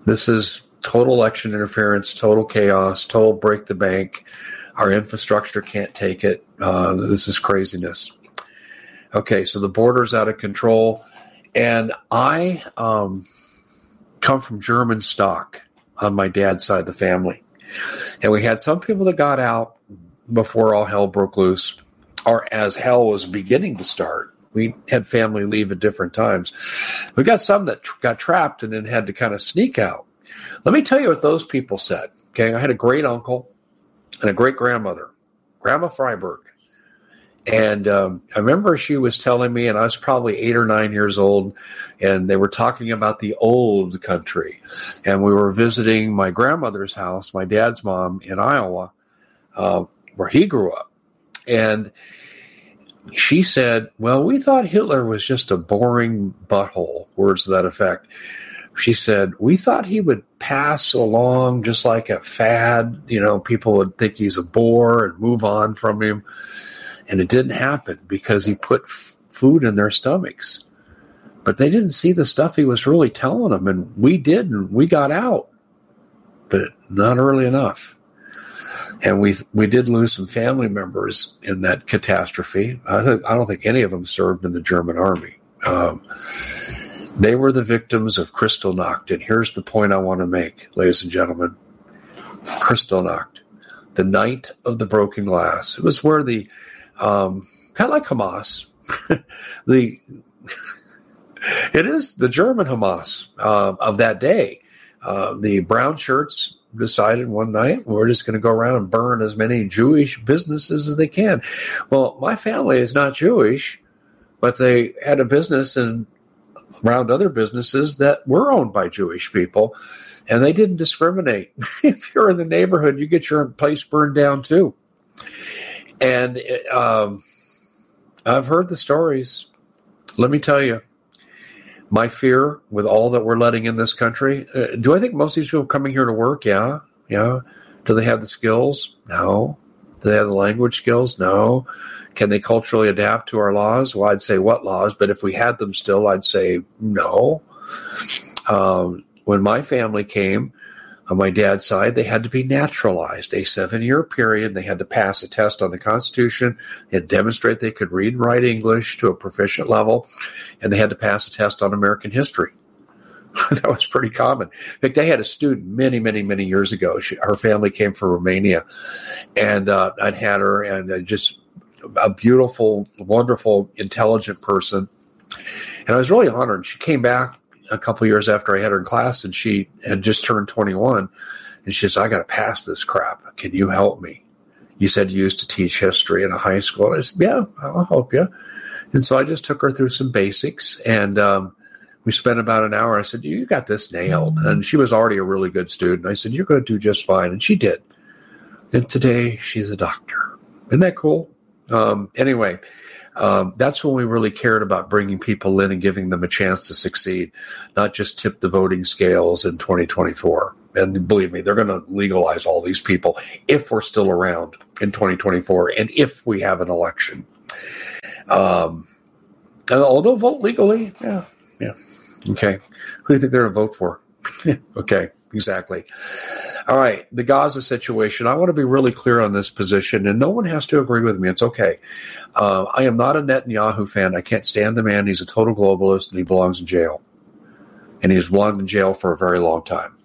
This 0.06 0.30
is 0.30 0.64
total 0.82 1.14
election 1.14 1.54
interference, 1.54 2.14
total 2.14 2.46
chaos, 2.46 3.06
total 3.06 3.34
break 3.34 3.66
the 3.66 3.76
bank. 3.76 4.26
Our 4.76 4.92
infrastructure 4.92 5.62
can't 5.62 5.94
take 5.94 6.24
it. 6.24 6.46
Uh, 6.60 6.94
this 6.94 7.28
is 7.28 7.40
craziness. 7.40 8.14
Okay, 9.14 9.46
so 9.46 9.60
the 9.60 9.70
border's 9.70 10.14
out 10.14 10.30
of 10.30 10.38
control. 10.38 11.04
And 11.56 11.92
I 12.12 12.64
um, 12.78 13.28
come 14.22 14.42
from 14.42 14.62
German 14.62 15.02
stock 15.02 15.62
on 15.98 16.14
my 16.14 16.28
dad's 16.28 16.66
side 16.66 16.82
of 16.82 16.86
the 16.86 16.94
family. 16.94 17.44
And 18.22 18.32
we 18.32 18.44
had 18.44 18.62
some 18.62 18.80
people 18.80 19.06
that 19.06 19.16
got 19.16 19.40
out 19.40 19.78
before 20.32 20.76
all 20.76 20.86
hell 20.86 21.08
broke 21.08 21.38
loose 21.38 21.82
or 22.28 22.54
as 22.54 22.76
hell 22.76 23.08
was 23.08 23.26
beginning 23.26 23.78
to 23.78 23.84
start. 23.84 24.36
We 24.54 24.76
had 24.90 25.08
family 25.08 25.46
leave 25.46 25.72
at 25.72 25.80
different 25.80 26.14
times. 26.14 26.52
We 27.16 27.24
got 27.24 27.42
some 27.42 27.66
that 27.66 27.84
tr- 27.84 28.00
got 28.02 28.20
trapped 28.20 28.64
and 28.64 28.74
then 28.74 28.86
had 28.86 29.08
to 29.08 29.14
kind 29.14 29.34
of 29.34 29.42
sneak 29.42 29.80
out. 29.80 30.06
Let 30.66 30.74
me 30.74 30.82
tell 30.82 31.00
you 31.00 31.10
what 31.10 31.22
those 31.22 31.46
people 31.46 31.78
said. 31.78 32.10
Okay, 32.32 32.54
I 32.54 32.60
had 32.60 32.70
a 32.70 32.76
great 32.76 33.06
uncle 33.06 33.50
and 34.22 34.30
a 34.30 34.34
great 34.34 34.58
grandmother, 34.58 35.10
Grandma 35.60 35.88
Freiberg. 35.88 36.40
And 37.46 37.88
um, 37.88 38.22
I 38.36 38.40
remember 38.40 38.76
she 38.78 38.98
was 38.98 39.18
telling 39.18 39.54
me, 39.54 39.70
and 39.70 39.78
I 39.78 39.84
was 39.84 39.96
probably 39.96 40.38
eight 40.38 40.58
or 40.58 40.66
nine 40.66 40.92
years 40.92 41.18
old, 41.18 41.56
and 42.02 42.30
they 42.30 42.36
were 42.36 42.50
talking 42.50 42.92
about 42.92 43.20
the 43.20 43.36
old 43.36 44.02
country. 44.02 44.62
And 45.06 45.24
we 45.24 45.32
were 45.32 45.54
visiting 45.54 46.14
my 46.14 46.30
grandmother's 46.30 46.94
house, 46.94 47.34
my 47.34 47.46
dad's 47.46 47.86
mom 47.86 48.20
in 48.22 48.38
Iowa, 48.38 48.92
uh, 49.56 49.86
where 50.16 50.28
he 50.28 50.46
grew 50.46 50.74
up. 50.74 50.92
And 51.48 51.92
she 53.16 53.44
said, 53.44 53.90
Well, 53.98 54.24
we 54.24 54.40
thought 54.40 54.66
Hitler 54.66 55.06
was 55.06 55.26
just 55.26 55.52
a 55.52 55.58
boring 55.58 56.34
butthole, 56.48 57.08
words 57.16 57.44
to 57.44 57.52
that 57.52 57.66
effect. 57.66 58.08
She 58.76 58.94
said, 58.94 59.34
We 59.40 59.58
thought 59.58 59.86
he 59.86 60.02
would 60.02 60.24
pass 60.40 60.94
along 60.94 61.64
just 61.64 61.86
like 61.86 62.10
a 62.10 62.20
fad. 62.20 63.02
You 63.08 63.22
know, 63.22 63.40
people 63.40 63.74
would 63.74 63.98
think 63.98 64.16
he's 64.16 64.38
a 64.38 64.44
bore 64.44 65.06
and 65.06 65.20
move 65.20 65.44
on 65.44 65.76
from 65.76 66.02
him. 66.02 66.24
And 67.08 67.22
it 67.22 67.30
didn't 67.30 67.58
happen 67.58 68.00
because 68.08 68.46
he 68.46 68.56
put 68.56 68.84
f- 68.84 69.16
food 69.30 69.64
in 69.64 69.76
their 69.76 69.92
stomachs. 69.92 70.66
But 71.44 71.58
they 71.58 71.70
didn't 71.70 71.92
see 71.92 72.12
the 72.12 72.26
stuff 72.26 72.56
he 72.56 72.66
was 72.66 72.86
really 72.86 73.10
telling 73.10 73.52
them. 73.52 73.68
And 73.68 73.96
we 73.96 74.18
did, 74.18 74.50
and 74.50 74.70
we 74.70 74.86
got 74.86 75.12
out, 75.12 75.48
but 76.50 76.72
not 76.90 77.18
early 77.18 77.46
enough 77.46 77.97
and 79.02 79.20
we 79.20 79.36
we 79.54 79.68
did 79.68 79.90
lose 79.90 80.14
some 80.14 80.28
family 80.28 80.70
members 80.70 81.38
in 81.44 81.62
that 81.62 81.88
catastrophe. 81.88 82.80
I, 82.88 83.04
th- 83.04 83.22
I 83.28 83.36
don't 83.36 83.48
think 83.48 83.66
any 83.66 83.82
of 83.82 83.92
them 83.92 84.06
served 84.06 84.46
in 84.46 84.54
the 84.54 84.62
German 84.62 84.98
army. 84.98 85.36
Um, 85.66 86.04
they 87.16 87.36
were 87.36 87.52
the 87.52 87.64
victims 87.64 88.18
of 88.18 88.34
Kristallnacht, 88.34 89.12
and 89.12 89.22
here's 89.22 89.54
the 89.54 89.62
point 89.62 89.94
I 89.94 89.98
want 89.98 90.20
to 90.20 90.28
make, 90.28 90.70
ladies 90.76 91.04
and 91.04 91.12
gentlemen: 91.12 91.56
Kristallnacht, 92.46 93.40
the 93.96 94.04
night 94.04 94.52
of 94.66 94.80
the 94.80 94.86
broken 94.86 95.26
glass. 95.26 95.78
It 95.78 95.84
was 95.84 96.04
where 96.04 96.24
the 96.24 96.48
um, 97.00 97.48
kind 97.74 97.92
of 97.92 97.94
like 97.94 98.06
Hamas, 98.06 98.66
the 99.66 100.00
it 101.74 101.86
is 101.86 102.16
the 102.16 102.30
German 102.30 102.66
Hamas 102.66 103.30
uh, 103.38 103.76
of 103.80 103.98
that 103.98 104.20
day. 104.20 104.62
Uh, 105.02 105.36
the 105.36 105.60
brown 105.60 105.96
shirts 105.96 106.57
decided 106.76 107.28
one 107.28 107.52
night 107.52 107.88
we're 107.88 108.08
just 108.08 108.26
going 108.26 108.34
to 108.34 108.40
go 108.40 108.50
around 108.50 108.78
and 108.78 108.92
burn 108.92 109.22
as 109.22 109.36
many 109.36 109.68
Jewish 109.68 110.24
businesses 110.24 110.88
as 110.88 110.98
they 110.98 111.08
can. 111.08 111.42
Well, 111.90 112.18
my 112.20 112.36
family 112.36 112.80
is 112.80 112.94
not 112.94 113.14
Jewish, 113.14 113.82
but 114.40 114.58
they 114.58 114.94
had 115.04 115.20
a 115.20 115.26
business 115.26 115.78
and 115.78 116.06
around 116.84 117.10
other 117.10 117.30
businesses 117.30 117.98
that 117.98 118.28
were 118.28 118.52
owned 118.52 118.74
by 118.74 118.90
Jewish 118.90 119.32
people, 119.32 119.76
and 120.28 120.44
they 120.44 120.54
didn't 120.54 120.78
discriminate. 120.78 121.54
if 121.84 122.14
you're 122.14 122.30
in 122.30 122.38
the 122.38 122.46
neighborhood, 122.46 123.00
you 123.00 123.08
get 123.08 123.30
your 123.30 123.46
place 123.46 123.84
burned 123.84 124.16
down 124.16 124.44
too. 124.44 124.74
And 126.00 126.40
um, 126.72 127.24
I've 128.26 128.48
heard 128.48 128.70
the 128.70 128.76
stories. 128.76 129.48
Let 130.18 130.30
me 130.30 130.40
tell 130.40 130.62
you, 130.62 130.82
my 131.90 132.08
fear 132.08 132.60
with 132.70 132.86
all 132.86 133.10
that 133.12 133.24
we're 133.24 133.38
letting 133.38 133.66
in 133.66 133.76
this 133.76 133.94
country. 133.94 134.46
Uh, 134.54 134.76
do 134.80 134.96
I 134.96 135.00
think 135.00 135.14
most 135.14 135.38
of 135.38 135.42
these 135.42 135.52
people 135.52 135.66
coming 135.66 135.92
here 135.92 136.06
to 136.06 136.14
work? 136.14 136.46
Yeah, 136.46 136.80
yeah. 137.10 137.40
Do 137.86 137.96
they 137.96 138.04
have 138.04 138.22
the 138.22 138.28
skills? 138.28 138.96
No. 139.08 139.58
Do 140.02 140.10
they 140.10 140.16
have 140.18 140.28
the 140.28 140.34
language 140.34 140.76
skills? 140.76 141.18
No. 141.20 141.66
Can 142.16 142.30
they 142.30 142.40
culturally 142.40 142.90
adapt 142.90 143.30
to 143.30 143.40
our 143.40 143.54
laws? 143.54 143.96
Well, 143.96 144.10
I'd 144.10 144.22
say 144.22 144.40
what 144.40 144.66
laws, 144.66 144.96
but 144.96 145.10
if 145.10 145.24
we 145.24 145.34
had 145.34 145.60
them 145.60 145.74
still, 145.74 146.08
I'd 146.08 146.26
say 146.26 146.62
no. 146.80 147.42
Um, 148.48 149.06
when 149.26 149.42
my 149.42 149.62
family 149.62 150.04
came, 150.04 150.52
on 151.10 151.18
my 151.18 151.30
dad's 151.30 151.66
side, 151.66 151.96
they 151.96 152.04
had 152.04 152.24
to 152.24 152.30
be 152.30 152.44
naturalized, 152.44 153.34
a 153.34 153.44
seven 153.44 153.82
year 153.82 154.04
period. 154.04 154.54
They 154.54 154.64
had 154.64 154.80
to 154.80 154.86
pass 154.86 155.24
a 155.24 155.30
test 155.30 155.62
on 155.62 155.72
the 155.72 155.78
Constitution. 155.78 156.58
To 156.92 157.00
demonstrate 157.00 157.60
they 157.60 157.72
could 157.72 157.92
read 157.92 158.14
and 158.14 158.24
write 158.24 158.44
English 158.44 158.98
to 158.98 159.08
a 159.08 159.16
proficient 159.16 159.70
level, 159.70 160.08
and 160.62 160.72
they 160.72 160.78
had 160.78 160.90
to 160.90 160.96
pass 160.96 161.28
a 161.28 161.32
test 161.32 161.64
on 161.64 161.74
American 161.74 162.12
history. 162.12 162.52
that 163.52 163.68
was 163.68 163.86
pretty 163.86 164.10
common. 164.10 164.50
In 164.50 164.80
fact, 164.90 164.98
I 164.98 165.06
had 165.06 165.20
a 165.20 165.26
student 165.26 165.68
many, 165.68 166.00
many, 166.00 166.24
many 166.24 166.44
years 166.44 166.74
ago. 166.74 167.00
She, 167.00 167.18
her 167.22 167.36
family 167.36 167.70
came 167.70 167.94
from 167.94 168.10
Romania, 168.10 168.66
and 169.36 169.70
uh, 169.70 169.94
I'd 170.02 170.16
had 170.16 170.42
her, 170.42 170.64
and 170.64 170.92
uh, 170.92 171.00
just 171.00 171.40
a 171.96 172.10
beautiful, 172.10 172.90
wonderful, 173.00 173.70
intelligent 173.76 174.42
person. 174.42 174.90
And 175.86 175.96
I 175.96 175.98
was 175.98 176.12
really 176.12 176.28
honored. 176.28 176.66
She 176.66 176.80
came 176.80 177.02
back 177.02 177.40
a 177.72 177.78
couple 177.78 178.08
years 178.08 178.30
after 178.30 178.56
I 178.56 178.62
had 178.62 178.72
her 178.72 178.80
in 178.80 178.86
class, 178.86 179.24
and 179.24 179.34
she 179.34 179.70
had 179.86 180.02
just 180.02 180.26
turned 180.26 180.48
21. 180.48 181.10
And 181.66 181.74
she 181.74 181.88
says, 181.88 181.98
I 181.98 182.08
got 182.08 182.20
to 182.20 182.24
pass 182.24 182.66
this 182.66 182.84
crap. 182.84 183.36
Can 183.38 183.52
you 183.52 183.70
help 183.70 184.02
me? 184.02 184.24
You 184.78 184.88
said 184.88 185.12
you 185.12 185.24
used 185.24 185.40
to 185.40 185.48
teach 185.48 185.80
history 185.80 186.24
in 186.24 186.32
a 186.32 186.38
high 186.38 186.60
school. 186.60 186.94
I 186.94 187.02
said, 187.02 187.20
Yeah, 187.20 187.46
I'll 187.62 187.86
help 187.86 188.14
you. 188.14 188.28
And 188.94 189.04
so 189.04 189.18
I 189.18 189.24
just 189.24 189.44
took 189.44 189.62
her 189.62 189.72
through 189.72 189.90
some 189.90 190.12
basics 190.12 190.80
and 190.82 191.20
um, 191.20 191.56
we 192.06 192.12
spent 192.12 192.40
about 192.40 192.64
an 192.64 192.74
hour. 192.74 192.98
I 192.98 193.02
said, 193.02 193.24
You 193.24 193.46
got 193.46 193.68
this 193.68 193.92
nailed. 193.92 194.38
And 194.38 194.64
she 194.64 194.78
was 194.78 194.94
already 194.94 195.18
a 195.18 195.24
really 195.24 195.50
good 195.50 195.70
student. 195.70 196.08
I 196.08 196.14
said, 196.14 196.32
You're 196.32 196.46
going 196.46 196.64
to 196.64 196.74
do 196.74 196.80
just 196.80 197.06
fine. 197.06 197.32
And 197.32 197.42
she 197.44 197.56
did. 197.56 197.82
And 198.72 198.88
today 198.88 199.38
she's 199.38 199.70
a 199.70 199.78
doctor. 199.78 200.38
Isn't 200.68 200.82
that 200.82 200.96
cool? 200.96 201.30
Um, 201.70 202.12
anyway, 202.16 202.60
um, 203.18 203.54
that's 203.58 203.84
when 203.84 203.96
we 203.96 204.04
really 204.04 204.32
cared 204.32 204.62
about 204.62 204.90
bringing 204.90 205.20
people 205.20 205.60
in 205.62 205.72
and 205.72 205.82
giving 205.82 206.10
them 206.10 206.24
a 206.24 206.28
chance 206.28 206.68
to 206.68 206.74
succeed, 206.74 207.32
not 207.76 207.94
just 207.94 208.20
tip 208.20 208.40
the 208.40 208.50
voting 208.50 208.86
scales 208.86 209.46
in 209.46 209.58
2024. 209.58 210.56
And 210.76 211.08
believe 211.08 211.32
me, 211.32 211.42
they're 211.42 211.56
going 211.56 211.68
to 211.68 211.84
legalize 211.88 212.46
all 212.46 212.62
these 212.62 212.80
people 212.80 213.18
if 213.48 213.72
we're 213.72 213.82
still 213.82 214.10
around 214.10 214.56
in 214.80 214.92
2024 214.92 215.74
and 215.78 215.90
if 215.92 216.26
we 216.26 216.42
have 216.42 216.62
an 216.62 216.70
election. 216.70 217.26
Um, 218.30 218.88
although 219.72 220.16
vote 220.16 220.42
legally, 220.42 220.94
yeah, 221.02 221.26
yeah, 221.60 221.74
okay. 222.30 222.60
Who 223.04 223.14
do 223.14 223.14
you 223.16 223.20
think 223.20 223.32
they're 223.32 223.50
going 223.50 223.54
to 223.54 223.60
vote 223.60 223.76
for? 223.76 224.02
okay, 224.78 225.10
exactly. 225.34 225.84
All 226.68 226.78
right, 226.78 227.08
the 227.16 227.24
Gaza 227.24 227.62
situation. 227.62 228.28
I 228.28 228.36
want 228.36 228.50
to 228.50 228.54
be 228.54 228.64
really 228.64 228.92
clear 228.92 229.22
on 229.22 229.34
this 229.34 229.50
position, 229.50 230.06
and 230.08 230.20
no 230.20 230.30
one 230.30 230.46
has 230.46 230.66
to 230.68 230.80
agree 230.80 231.02
with 231.02 231.20
me. 231.20 231.30
It's 231.30 231.42
okay. 231.42 231.78
Uh, 232.36 232.66
I 232.74 232.84
am 232.84 232.98
not 232.98 233.16
a 233.16 233.22
Netanyahu 233.22 233.90
fan. 233.90 234.16
I 234.16 234.22
can't 234.22 234.46
stand 234.46 234.78
the 234.78 234.84
man. 234.84 235.08
He's 235.08 235.22
a 235.22 235.26
total 235.26 235.56
globalist, 235.56 236.10
and 236.10 236.18
he 236.18 236.24
belongs 236.24 236.60
in 236.60 236.66
jail. 236.66 237.02
And 238.04 238.12
he's 238.12 238.30
belonged 238.30 238.60
in 238.60 238.68
jail 238.68 238.94
for 238.94 239.12
a 239.12 239.18
very 239.18 239.40
long 239.40 239.64
time. 239.64 239.98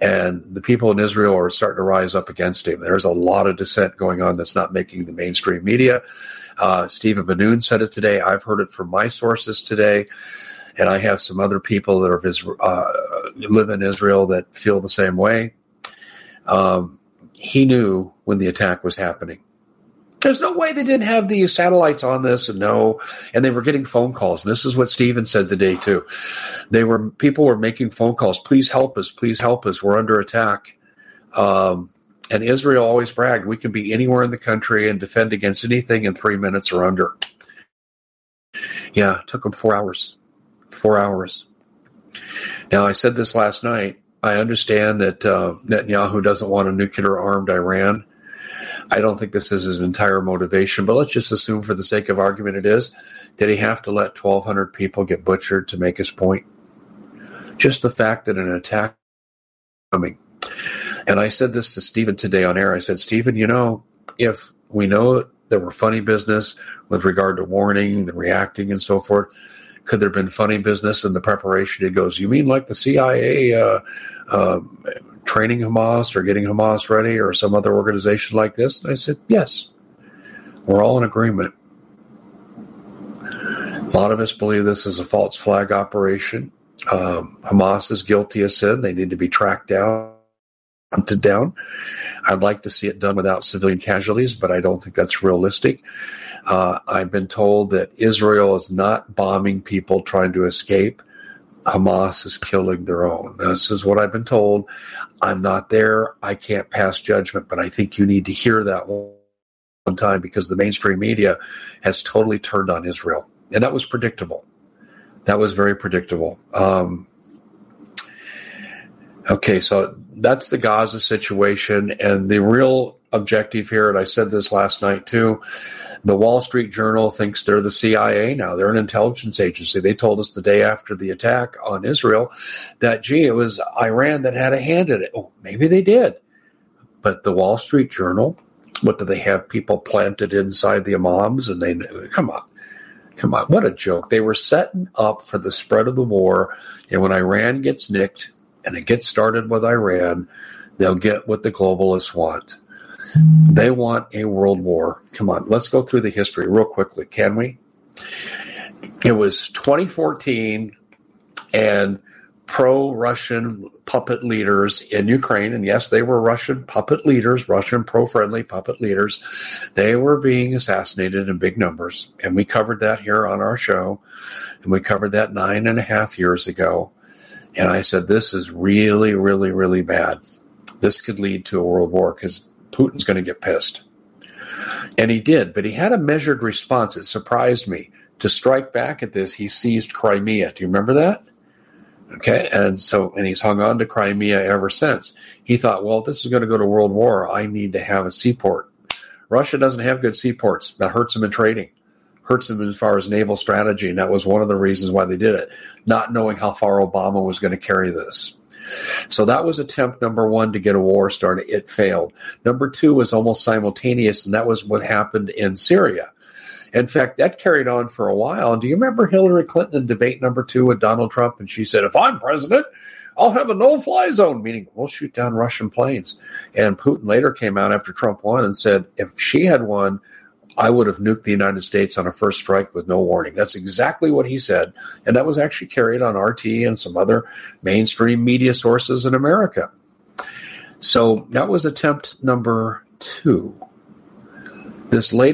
And 0.00 0.42
the 0.54 0.60
people 0.60 0.90
in 0.90 0.98
Israel 0.98 1.36
are 1.36 1.50
starting 1.50 1.78
to 1.78 1.82
rise 1.82 2.14
up 2.14 2.28
against 2.28 2.68
him. 2.68 2.80
There's 2.80 3.04
a 3.04 3.10
lot 3.10 3.46
of 3.46 3.56
dissent 3.56 3.96
going 3.96 4.22
on 4.22 4.36
that's 4.36 4.54
not 4.54 4.72
making 4.72 5.06
the 5.06 5.12
mainstream 5.12 5.64
media. 5.64 6.02
Uh, 6.58 6.86
Stephen 6.86 7.24
Ben-Nun 7.24 7.60
said 7.60 7.82
it 7.82 7.92
today. 7.92 8.20
I've 8.20 8.44
heard 8.44 8.60
it 8.60 8.70
from 8.70 8.90
my 8.90 9.08
sources 9.08 9.62
today 9.62 10.06
and 10.78 10.88
I 10.88 10.98
have 10.98 11.20
some 11.20 11.40
other 11.40 11.60
people 11.60 12.00
that 12.00 12.10
are 12.10 12.62
uh, 12.62 12.92
live 13.36 13.70
in 13.70 13.82
Israel 13.82 14.26
that 14.28 14.54
feel 14.56 14.80
the 14.80 14.88
same 14.88 15.16
way. 15.16 15.54
Um, 16.46 16.98
he 17.36 17.64
knew 17.64 18.12
when 18.24 18.38
the 18.38 18.46
attack 18.48 18.84
was 18.84 18.96
happening. 18.96 19.40
There's 20.20 20.40
no 20.40 20.54
way 20.54 20.72
they 20.72 20.84
didn't 20.84 21.06
have 21.06 21.28
the 21.28 21.46
satellites 21.48 22.02
on 22.02 22.22
this, 22.22 22.48
and 22.48 22.58
no, 22.58 23.00
and 23.34 23.44
they 23.44 23.50
were 23.50 23.60
getting 23.60 23.84
phone 23.84 24.14
calls. 24.14 24.44
And 24.44 24.50
this 24.50 24.64
is 24.64 24.74
what 24.74 24.90
Stephen 24.90 25.26
said 25.26 25.48
today 25.48 25.76
too. 25.76 26.06
They 26.70 26.82
were 26.82 27.10
people 27.10 27.44
were 27.44 27.58
making 27.58 27.90
phone 27.90 28.14
calls. 28.14 28.40
Please 28.40 28.70
help 28.70 28.96
us. 28.96 29.10
Please 29.10 29.38
help 29.38 29.66
us. 29.66 29.82
We're 29.82 29.98
under 29.98 30.18
attack. 30.18 30.78
Um, 31.34 31.90
and 32.30 32.42
Israel 32.42 32.86
always 32.86 33.12
bragged, 33.12 33.44
we 33.44 33.56
can 33.56 33.70
be 33.70 33.92
anywhere 33.92 34.22
in 34.22 34.30
the 34.30 34.38
country 34.38 34.88
and 34.88 34.98
defend 34.98 35.32
against 35.32 35.64
anything 35.64 36.04
in 36.04 36.14
three 36.14 36.36
minutes 36.36 36.72
or 36.72 36.84
under. 36.84 37.12
Yeah, 38.94 39.20
it 39.20 39.26
took 39.26 39.42
them 39.42 39.52
four 39.52 39.74
hours. 39.74 40.16
Four 40.74 40.98
hours. 40.98 41.46
Now, 42.70 42.86
I 42.86 42.92
said 42.92 43.16
this 43.16 43.34
last 43.34 43.64
night. 43.64 44.00
I 44.22 44.36
understand 44.36 45.00
that 45.00 45.24
uh, 45.24 45.54
Netanyahu 45.66 46.22
doesn't 46.22 46.48
want 46.48 46.68
a 46.68 46.72
nuclear 46.72 47.18
armed 47.18 47.50
Iran. 47.50 48.04
I 48.90 49.00
don't 49.00 49.18
think 49.18 49.32
this 49.32 49.52
is 49.52 49.64
his 49.64 49.80
entire 49.80 50.20
motivation, 50.20 50.86
but 50.86 50.94
let's 50.94 51.12
just 51.12 51.32
assume 51.32 51.62
for 51.62 51.74
the 51.74 51.84
sake 51.84 52.08
of 52.08 52.18
argument 52.18 52.56
it 52.56 52.66
is. 52.66 52.94
Did 53.36 53.50
he 53.50 53.56
have 53.56 53.82
to 53.82 53.90
let 53.90 54.22
1,200 54.22 54.72
people 54.72 55.04
get 55.04 55.24
butchered 55.24 55.68
to 55.68 55.76
make 55.76 55.98
his 55.98 56.10
point? 56.10 56.46
Just 57.56 57.82
the 57.82 57.90
fact 57.90 58.26
that 58.26 58.38
an 58.38 58.50
attack 58.50 58.94
coming. 59.92 60.18
And 61.06 61.20
I 61.20 61.28
said 61.28 61.52
this 61.52 61.74
to 61.74 61.80
Stephen 61.80 62.16
today 62.16 62.44
on 62.44 62.58
air. 62.58 62.74
I 62.74 62.78
said, 62.78 62.98
Stephen, 62.98 63.36
you 63.36 63.46
know, 63.46 63.84
if 64.18 64.52
we 64.68 64.86
know 64.86 65.26
there 65.48 65.60
were 65.60 65.70
funny 65.70 66.00
business 66.00 66.56
with 66.88 67.04
regard 67.04 67.36
to 67.36 67.44
warning 67.44 68.08
and 68.08 68.14
reacting 68.14 68.70
and 68.70 68.80
so 68.80 69.00
forth, 69.00 69.34
could 69.84 70.00
there 70.00 70.08
have 70.08 70.14
been 70.14 70.28
funny 70.28 70.58
business 70.58 71.04
in 71.04 71.12
the 71.12 71.20
preparation? 71.20 71.86
He 71.86 71.92
goes, 71.92 72.18
You 72.18 72.28
mean 72.28 72.46
like 72.46 72.66
the 72.66 72.74
CIA 72.74 73.54
uh, 73.54 73.80
uh, 74.28 74.60
training 75.24 75.60
Hamas 75.60 76.16
or 76.16 76.22
getting 76.22 76.44
Hamas 76.44 76.88
ready 76.88 77.18
or 77.18 77.32
some 77.32 77.54
other 77.54 77.74
organization 77.74 78.36
like 78.36 78.54
this? 78.54 78.82
And 78.82 78.90
I 78.90 78.94
said, 78.94 79.18
Yes. 79.28 79.68
We're 80.66 80.82
all 80.82 80.96
in 80.96 81.04
agreement. 81.04 81.54
A 83.22 83.90
lot 83.92 84.10
of 84.10 84.20
us 84.20 84.32
believe 84.32 84.64
this 84.64 84.86
is 84.86 84.98
a 84.98 85.04
false 85.04 85.36
flag 85.36 85.70
operation. 85.70 86.50
Um, 86.90 87.38
Hamas 87.42 87.90
is 87.90 88.02
guilty 88.02 88.42
of 88.42 88.50
sin. 88.50 88.80
They 88.80 88.92
need 88.92 89.10
to 89.10 89.16
be 89.16 89.28
tracked 89.28 89.68
down, 89.68 90.14
hunted 90.92 91.20
down. 91.20 91.54
I'd 92.26 92.42
like 92.42 92.62
to 92.62 92.70
see 92.70 92.88
it 92.88 92.98
done 92.98 93.16
without 93.16 93.44
civilian 93.44 93.78
casualties, 93.78 94.34
but 94.34 94.50
I 94.50 94.60
don't 94.60 94.82
think 94.82 94.96
that's 94.96 95.22
realistic. 95.22 95.82
Uh, 96.46 96.78
I've 96.88 97.10
been 97.10 97.26
told 97.26 97.70
that 97.70 97.92
Israel 97.96 98.54
is 98.54 98.70
not 98.70 99.14
bombing 99.14 99.62
people 99.62 100.02
trying 100.02 100.32
to 100.32 100.44
escape. 100.44 101.02
Hamas 101.64 102.26
is 102.26 102.36
killing 102.36 102.84
their 102.84 103.04
own. 103.04 103.36
This 103.38 103.70
is 103.70 103.84
what 103.84 103.98
I've 103.98 104.12
been 104.12 104.24
told. 104.24 104.68
I'm 105.22 105.40
not 105.40 105.70
there. 105.70 106.14
I 106.22 106.34
can't 106.34 106.68
pass 106.70 107.00
judgment, 107.00 107.48
but 107.48 107.58
I 107.58 107.68
think 107.68 107.96
you 107.96 108.04
need 108.04 108.26
to 108.26 108.32
hear 108.32 108.62
that 108.64 108.86
one 108.88 109.96
time 109.96 110.20
because 110.20 110.48
the 110.48 110.56
mainstream 110.56 110.98
media 110.98 111.38
has 111.82 112.02
totally 112.02 112.38
turned 112.38 112.70
on 112.70 112.86
Israel. 112.86 113.26
And 113.52 113.62
that 113.62 113.72
was 113.72 113.86
predictable. 113.86 114.44
That 115.24 115.38
was 115.38 115.54
very 115.54 115.74
predictable. 115.74 116.38
Um, 116.52 117.06
okay, 119.30 119.60
so 119.60 119.96
that's 120.16 120.48
the 120.48 120.58
Gaza 120.58 121.00
situation. 121.00 121.92
And 122.00 122.30
the 122.30 122.40
real 122.40 122.96
objective 123.12 123.70
here, 123.70 123.88
and 123.88 123.98
I 123.98 124.04
said 124.04 124.30
this 124.30 124.52
last 124.52 124.82
night 124.82 125.06
too, 125.06 125.40
the 126.04 126.16
Wall 126.16 126.40
Street 126.40 126.70
Journal 126.70 127.10
thinks 127.10 127.44
they're 127.44 127.60
the 127.60 127.70
CIA 127.70 128.34
now. 128.34 128.56
They're 128.56 128.70
an 128.70 128.76
intelligence 128.76 129.40
agency. 129.40 129.80
They 129.80 129.94
told 129.94 130.20
us 130.20 130.32
the 130.32 130.42
day 130.42 130.62
after 130.62 130.94
the 130.94 131.10
attack 131.10 131.56
on 131.64 131.84
Israel 131.84 132.30
that, 132.80 133.02
gee, 133.02 133.24
it 133.24 133.34
was 133.34 133.60
Iran 133.80 134.22
that 134.22 134.34
had 134.34 134.52
a 134.52 134.60
hand 134.60 134.90
in 134.90 135.02
it. 135.02 135.12
Oh, 135.14 135.30
maybe 135.42 135.66
they 135.66 135.82
did. 135.82 136.14
But 137.00 137.22
the 137.22 137.32
Wall 137.32 137.56
Street 137.56 137.90
Journal, 137.90 138.36
what 138.82 138.98
do 138.98 139.04
they 139.04 139.18
have 139.20 139.48
people 139.48 139.78
planted 139.78 140.32
inside 140.32 140.84
the 140.84 140.94
imams? 140.94 141.48
And 141.48 141.62
they, 141.62 141.76
come 142.08 142.30
on. 142.30 142.42
Come 143.16 143.32
on, 143.32 143.46
what 143.46 143.64
a 143.64 143.70
joke. 143.70 144.10
They 144.10 144.20
were 144.20 144.34
setting 144.34 144.88
up 144.96 145.22
for 145.22 145.38
the 145.38 145.52
spread 145.52 145.86
of 145.86 145.94
the 145.94 146.02
war. 146.02 146.56
And 146.90 147.00
when 147.00 147.12
Iran 147.12 147.62
gets 147.62 147.88
nicked 147.88 148.30
and 148.64 148.76
it 148.76 148.86
gets 148.86 149.06
started 149.06 149.50
with 149.50 149.64
Iran, 149.64 150.28
they'll 150.78 150.94
get 150.94 151.28
what 151.28 151.42
the 151.42 151.52
globalists 151.52 152.14
want. 152.14 152.58
They 153.50 153.70
want 153.70 154.14
a 154.14 154.24
world 154.24 154.60
war. 154.60 155.02
Come 155.12 155.30
on, 155.30 155.46
let's 155.48 155.68
go 155.68 155.82
through 155.82 156.00
the 156.00 156.10
history 156.10 156.48
real 156.48 156.64
quickly, 156.64 157.06
can 157.06 157.36
we? 157.36 157.58
It 159.04 159.12
was 159.12 159.50
2014, 159.50 160.74
and 161.52 162.00
pro 162.46 162.92
Russian 162.92 163.68
puppet 163.86 164.22
leaders 164.22 164.82
in 164.82 165.08
Ukraine. 165.08 165.52
And 165.54 165.64
yes, 165.64 165.88
they 165.88 166.02
were 166.02 166.20
Russian 166.20 166.64
puppet 166.64 167.06
leaders, 167.06 167.48
Russian 167.48 167.84
pro 167.84 168.06
friendly 168.06 168.42
puppet 168.42 168.80
leaders. 168.80 169.22
They 169.74 169.96
were 169.96 170.18
being 170.20 170.54
assassinated 170.54 171.28
in 171.28 171.38
big 171.38 171.56
numbers. 171.56 172.10
And 172.22 172.36
we 172.36 172.44
covered 172.44 172.80
that 172.80 173.00
here 173.00 173.26
on 173.26 173.40
our 173.40 173.56
show. 173.56 174.00
And 174.62 174.70
we 174.70 174.80
covered 174.80 175.12
that 175.12 175.32
nine 175.32 175.66
and 175.66 175.78
a 175.78 175.82
half 175.82 176.18
years 176.18 176.46
ago. 176.46 176.90
And 177.56 177.70
I 177.70 177.82
said, 177.82 178.08
this 178.08 178.34
is 178.34 178.50
really, 178.50 179.14
really, 179.14 179.52
really 179.52 179.82
bad. 179.82 180.20
This 180.80 181.00
could 181.00 181.18
lead 181.18 181.46
to 181.46 181.60
a 181.60 181.64
world 181.64 181.92
war 181.92 182.12
because 182.14 182.46
Putin's 182.72 183.04
going 183.04 183.16
to 183.16 183.22
get 183.22 183.40
pissed. 183.40 183.82
And 184.98 185.10
he 185.10 185.20
did, 185.20 185.54
but 185.54 185.64
he 185.64 185.72
had 185.72 185.92
a 185.92 185.98
measured 185.98 186.42
response. 186.42 186.96
It 186.96 187.04
surprised 187.04 187.68
me. 187.68 187.90
To 188.20 188.28
strike 188.28 188.72
back 188.72 189.02
at 189.02 189.12
this, 189.12 189.34
he 189.34 189.48
seized 189.48 189.92
Crimea. 189.92 190.52
Do 190.52 190.62
you 190.62 190.68
remember 190.68 190.94
that? 190.94 191.22
Okay. 192.16 192.48
And 192.52 192.78
so, 192.78 193.12
and 193.14 193.26
he's 193.26 193.40
hung 193.40 193.60
on 193.60 193.78
to 193.78 193.86
Crimea 193.86 194.42
ever 194.44 194.70
since. 194.70 195.14
He 195.42 195.56
thought, 195.56 195.84
well, 195.84 196.02
this 196.02 196.24
is 196.24 196.30
going 196.30 196.42
to 196.42 196.46
go 196.46 196.58
to 196.58 196.64
world 196.64 196.92
war. 196.92 197.30
I 197.30 197.46
need 197.46 197.72
to 197.72 197.82
have 197.82 198.06
a 198.06 198.10
seaport. 198.10 198.70
Russia 199.28 199.58
doesn't 199.58 199.82
have 199.82 200.00
good 200.00 200.14
seaports. 200.14 200.74
That 200.74 200.92
hurts 200.92 201.14
them 201.14 201.24
in 201.24 201.30
trading, 201.30 201.70
hurts 202.24 202.48
them 202.48 202.66
as 202.66 202.76
far 202.76 202.98
as 202.98 203.08
naval 203.08 203.36
strategy. 203.36 203.88
And 203.88 203.98
that 203.98 204.10
was 204.10 204.26
one 204.26 204.42
of 204.42 204.48
the 204.48 204.56
reasons 204.56 204.90
why 204.90 205.04
they 205.04 205.16
did 205.16 205.34
it, 205.34 205.48
not 205.86 206.12
knowing 206.12 206.36
how 206.36 206.52
far 206.52 206.80
Obama 206.80 207.24
was 207.24 207.38
going 207.38 207.52
to 207.52 207.56
carry 207.56 207.90
this. 207.90 208.34
So 209.10 209.26
that 209.26 209.44
was 209.44 209.58
attempt 209.58 210.00
number 210.00 210.26
one 210.26 210.52
to 210.54 210.58
get 210.58 210.74
a 210.74 210.80
war 210.80 211.10
started. 211.10 211.48
It 211.48 211.68
failed. 211.68 212.14
Number 212.44 212.70
two 212.70 212.94
was 212.94 213.12
almost 213.12 213.44
simultaneous, 213.44 214.24
and 214.24 214.34
that 214.34 214.46
was 214.46 214.64
what 214.64 214.82
happened 214.82 215.28
in 215.28 215.56
Syria. 215.56 216.10
In 216.72 216.86
fact, 216.88 217.18
that 217.18 217.38
carried 217.38 217.68
on 217.68 217.88
for 217.88 218.08
a 218.08 218.16
while. 218.16 218.52
And 218.52 218.62
Do 218.62 218.68
you 218.68 218.74
remember 218.74 219.06
Hillary 219.06 219.44
Clinton 219.44 219.82
in 219.82 219.86
debate 219.86 220.20
number 220.20 220.42
two 220.42 220.64
with 220.64 220.80
Donald 220.80 221.10
Trump? 221.10 221.38
And 221.38 221.48
she 221.48 221.64
said, 221.64 221.84
if 221.84 221.94
I'm 221.94 222.18
president, 222.18 222.66
I'll 223.16 223.30
have 223.30 223.50
a 223.50 223.54
no 223.54 223.80
fly 223.80 224.10
zone, 224.10 224.42
meaning 224.42 224.66
we'll 224.74 224.88
shoot 224.88 225.14
down 225.14 225.34
Russian 225.34 225.70
planes. 225.70 226.18
And 226.54 226.78
Putin 226.78 227.06
later 227.06 227.32
came 227.32 227.56
out 227.56 227.72
after 227.72 227.92
Trump 227.92 228.24
won 228.24 228.44
and 228.44 228.56
said, 228.56 228.86
if 228.96 229.20
she 229.20 229.44
had 229.44 229.62
won, 229.62 230.00
I 230.56 230.70
would 230.70 230.86
have 230.86 230.98
nuked 230.98 231.24
the 231.24 231.30
United 231.30 231.62
States 231.62 231.98
on 231.98 232.06
a 232.06 232.12
first 232.12 232.38
strike 232.38 232.74
with 232.74 232.88
no 232.88 233.02
warning. 233.02 233.34
That's 233.34 233.54
exactly 233.54 234.10
what 234.10 234.26
he 234.26 234.38
said. 234.38 234.72
And 235.06 235.16
that 235.16 235.26
was 235.26 235.38
actually 235.38 235.68
carried 235.68 236.02
on 236.02 236.16
RT 236.16 236.44
and 236.44 236.78
some 236.78 236.96
other 236.96 237.24
mainstream 237.62 238.24
media 238.24 238.54
sources 238.54 239.04
in 239.04 239.14
America. 239.14 239.70
So 240.78 241.26
that 241.30 241.48
was 241.48 241.64
attempt 241.64 242.22
number 242.22 242.84
two. 242.98 243.58
This 244.90 245.12
latest 245.12 245.33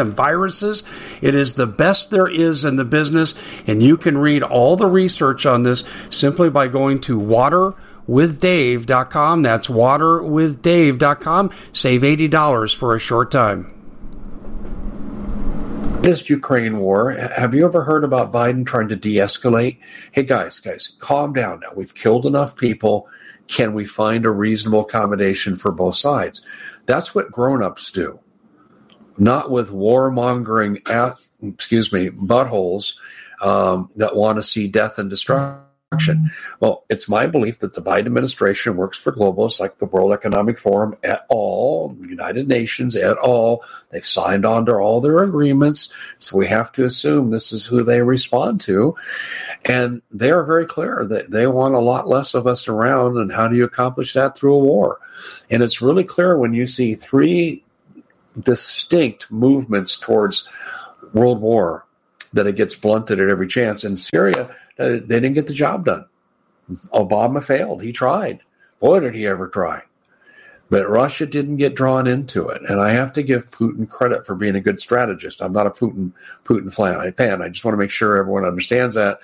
and 0.00 0.14
viruses. 0.14 0.82
It 1.22 1.34
is 1.34 1.54
the 1.54 1.66
best 1.66 2.10
there 2.10 2.28
is 2.28 2.64
in 2.64 2.76
the 2.76 2.84
business, 2.84 3.34
and 3.66 3.82
you 3.82 3.96
can 3.96 4.18
read 4.18 4.42
all 4.42 4.76
the 4.76 4.88
research 4.88 5.46
on 5.46 5.62
this 5.62 5.84
simply 6.10 6.50
by 6.50 6.68
going 6.68 7.00
to 7.02 7.18
water 7.18 7.74
waterwithdave.com. 8.10 9.42
That's 9.42 9.68
waterwithdave.com. 9.68 11.50
Save 11.72 12.02
$80 12.02 12.76
for 12.76 12.96
a 12.96 12.98
short 12.98 13.30
time. 13.30 13.76
This 16.02 16.28
Ukraine 16.30 16.78
war. 16.78 17.10
Have 17.10 17.54
you 17.54 17.66
ever 17.66 17.84
heard 17.84 18.04
about 18.04 18.32
Biden 18.32 18.64
trying 18.64 18.88
to 18.88 18.96
de 18.96 19.16
escalate? 19.16 19.78
Hey, 20.12 20.22
guys, 20.22 20.58
guys, 20.58 20.94
calm 20.98 21.34
down 21.34 21.60
now. 21.60 21.72
We've 21.76 21.94
killed 21.94 22.24
enough 22.24 22.56
people. 22.56 23.06
Can 23.48 23.74
we 23.74 23.84
find 23.84 24.24
a 24.24 24.30
reasonable 24.30 24.80
accommodation 24.80 25.56
for 25.56 25.72
both 25.72 25.96
sides? 25.96 26.44
That's 26.86 27.14
what 27.14 27.30
grown 27.30 27.62
ups 27.62 27.90
do, 27.90 28.18
not 29.20 29.50
with 29.50 29.70
warmongering, 29.70 30.88
at, 30.90 31.24
excuse 31.42 31.92
me, 31.92 32.10
buttholes 32.10 32.96
um, 33.40 33.90
that 33.96 34.16
want 34.16 34.38
to 34.38 34.42
see 34.42 34.66
death 34.66 34.98
and 34.98 35.08
destruction 35.08 35.60
well, 36.60 36.84
it's 36.88 37.08
my 37.08 37.26
belief 37.26 37.58
that 37.58 37.74
the 37.74 37.82
Biden 37.82 38.06
administration 38.06 38.76
works 38.76 38.96
for 38.96 39.10
globalists 39.10 39.58
like 39.58 39.78
the 39.78 39.86
World 39.86 40.12
Economic 40.12 40.56
Forum 40.56 40.94
at 41.02 41.26
all, 41.28 41.96
United 42.00 42.46
Nations 42.46 42.94
at 42.94 43.18
all. 43.18 43.64
They've 43.90 44.06
signed 44.06 44.46
on 44.46 44.66
to 44.66 44.74
all 44.74 45.00
their 45.00 45.24
agreements. 45.24 45.92
So 46.18 46.38
we 46.38 46.46
have 46.46 46.70
to 46.72 46.84
assume 46.84 47.30
this 47.30 47.52
is 47.52 47.66
who 47.66 47.82
they 47.82 48.02
respond 48.02 48.60
to. 48.62 48.94
And 49.64 50.00
they 50.12 50.30
are 50.30 50.44
very 50.44 50.64
clear 50.64 51.04
that 51.08 51.32
they 51.32 51.48
want 51.48 51.74
a 51.74 51.80
lot 51.80 52.06
less 52.06 52.34
of 52.34 52.46
us 52.46 52.68
around. 52.68 53.16
And 53.16 53.32
how 53.32 53.48
do 53.48 53.56
you 53.56 53.64
accomplish 53.64 54.12
that 54.12 54.38
through 54.38 54.54
a 54.54 54.60
war? 54.60 55.00
And 55.50 55.60
it's 55.60 55.82
really 55.82 56.04
clear 56.04 56.38
when 56.38 56.54
you 56.54 56.66
see 56.66 56.94
three 56.94 57.64
distinct 58.38 59.30
movements 59.30 59.96
towards 59.96 60.48
world 61.12 61.40
war 61.40 61.86
that 62.32 62.46
it 62.46 62.56
gets 62.56 62.74
blunted 62.74 63.20
at 63.20 63.28
every 63.28 63.48
chance. 63.48 63.84
In 63.84 63.96
Syria, 63.96 64.54
uh, 64.78 64.98
they 65.04 65.20
didn't 65.20 65.34
get 65.34 65.46
the 65.46 65.54
job 65.54 65.84
done. 65.84 66.06
Obama 66.92 67.42
failed. 67.42 67.82
He 67.82 67.92
tried. 67.92 68.40
Boy, 68.78 69.00
did 69.00 69.14
he 69.14 69.26
ever 69.26 69.48
try. 69.48 69.82
But 70.70 70.88
Russia 70.88 71.26
didn't 71.26 71.56
get 71.56 71.74
drawn 71.74 72.06
into 72.06 72.48
it, 72.48 72.62
and 72.62 72.80
I 72.80 72.90
have 72.90 73.12
to 73.14 73.24
give 73.24 73.50
Putin 73.50 73.88
credit 73.88 74.24
for 74.24 74.36
being 74.36 74.54
a 74.54 74.60
good 74.60 74.80
strategist. 74.80 75.42
I'm 75.42 75.52
not 75.52 75.66
a 75.66 75.70
Putin 75.70 76.12
Putin 76.44 76.72
fan. 76.72 77.42
I 77.42 77.48
just 77.48 77.64
want 77.64 77.72
to 77.72 77.78
make 77.78 77.90
sure 77.90 78.16
everyone 78.16 78.44
understands 78.44 78.94
that. 78.94 79.18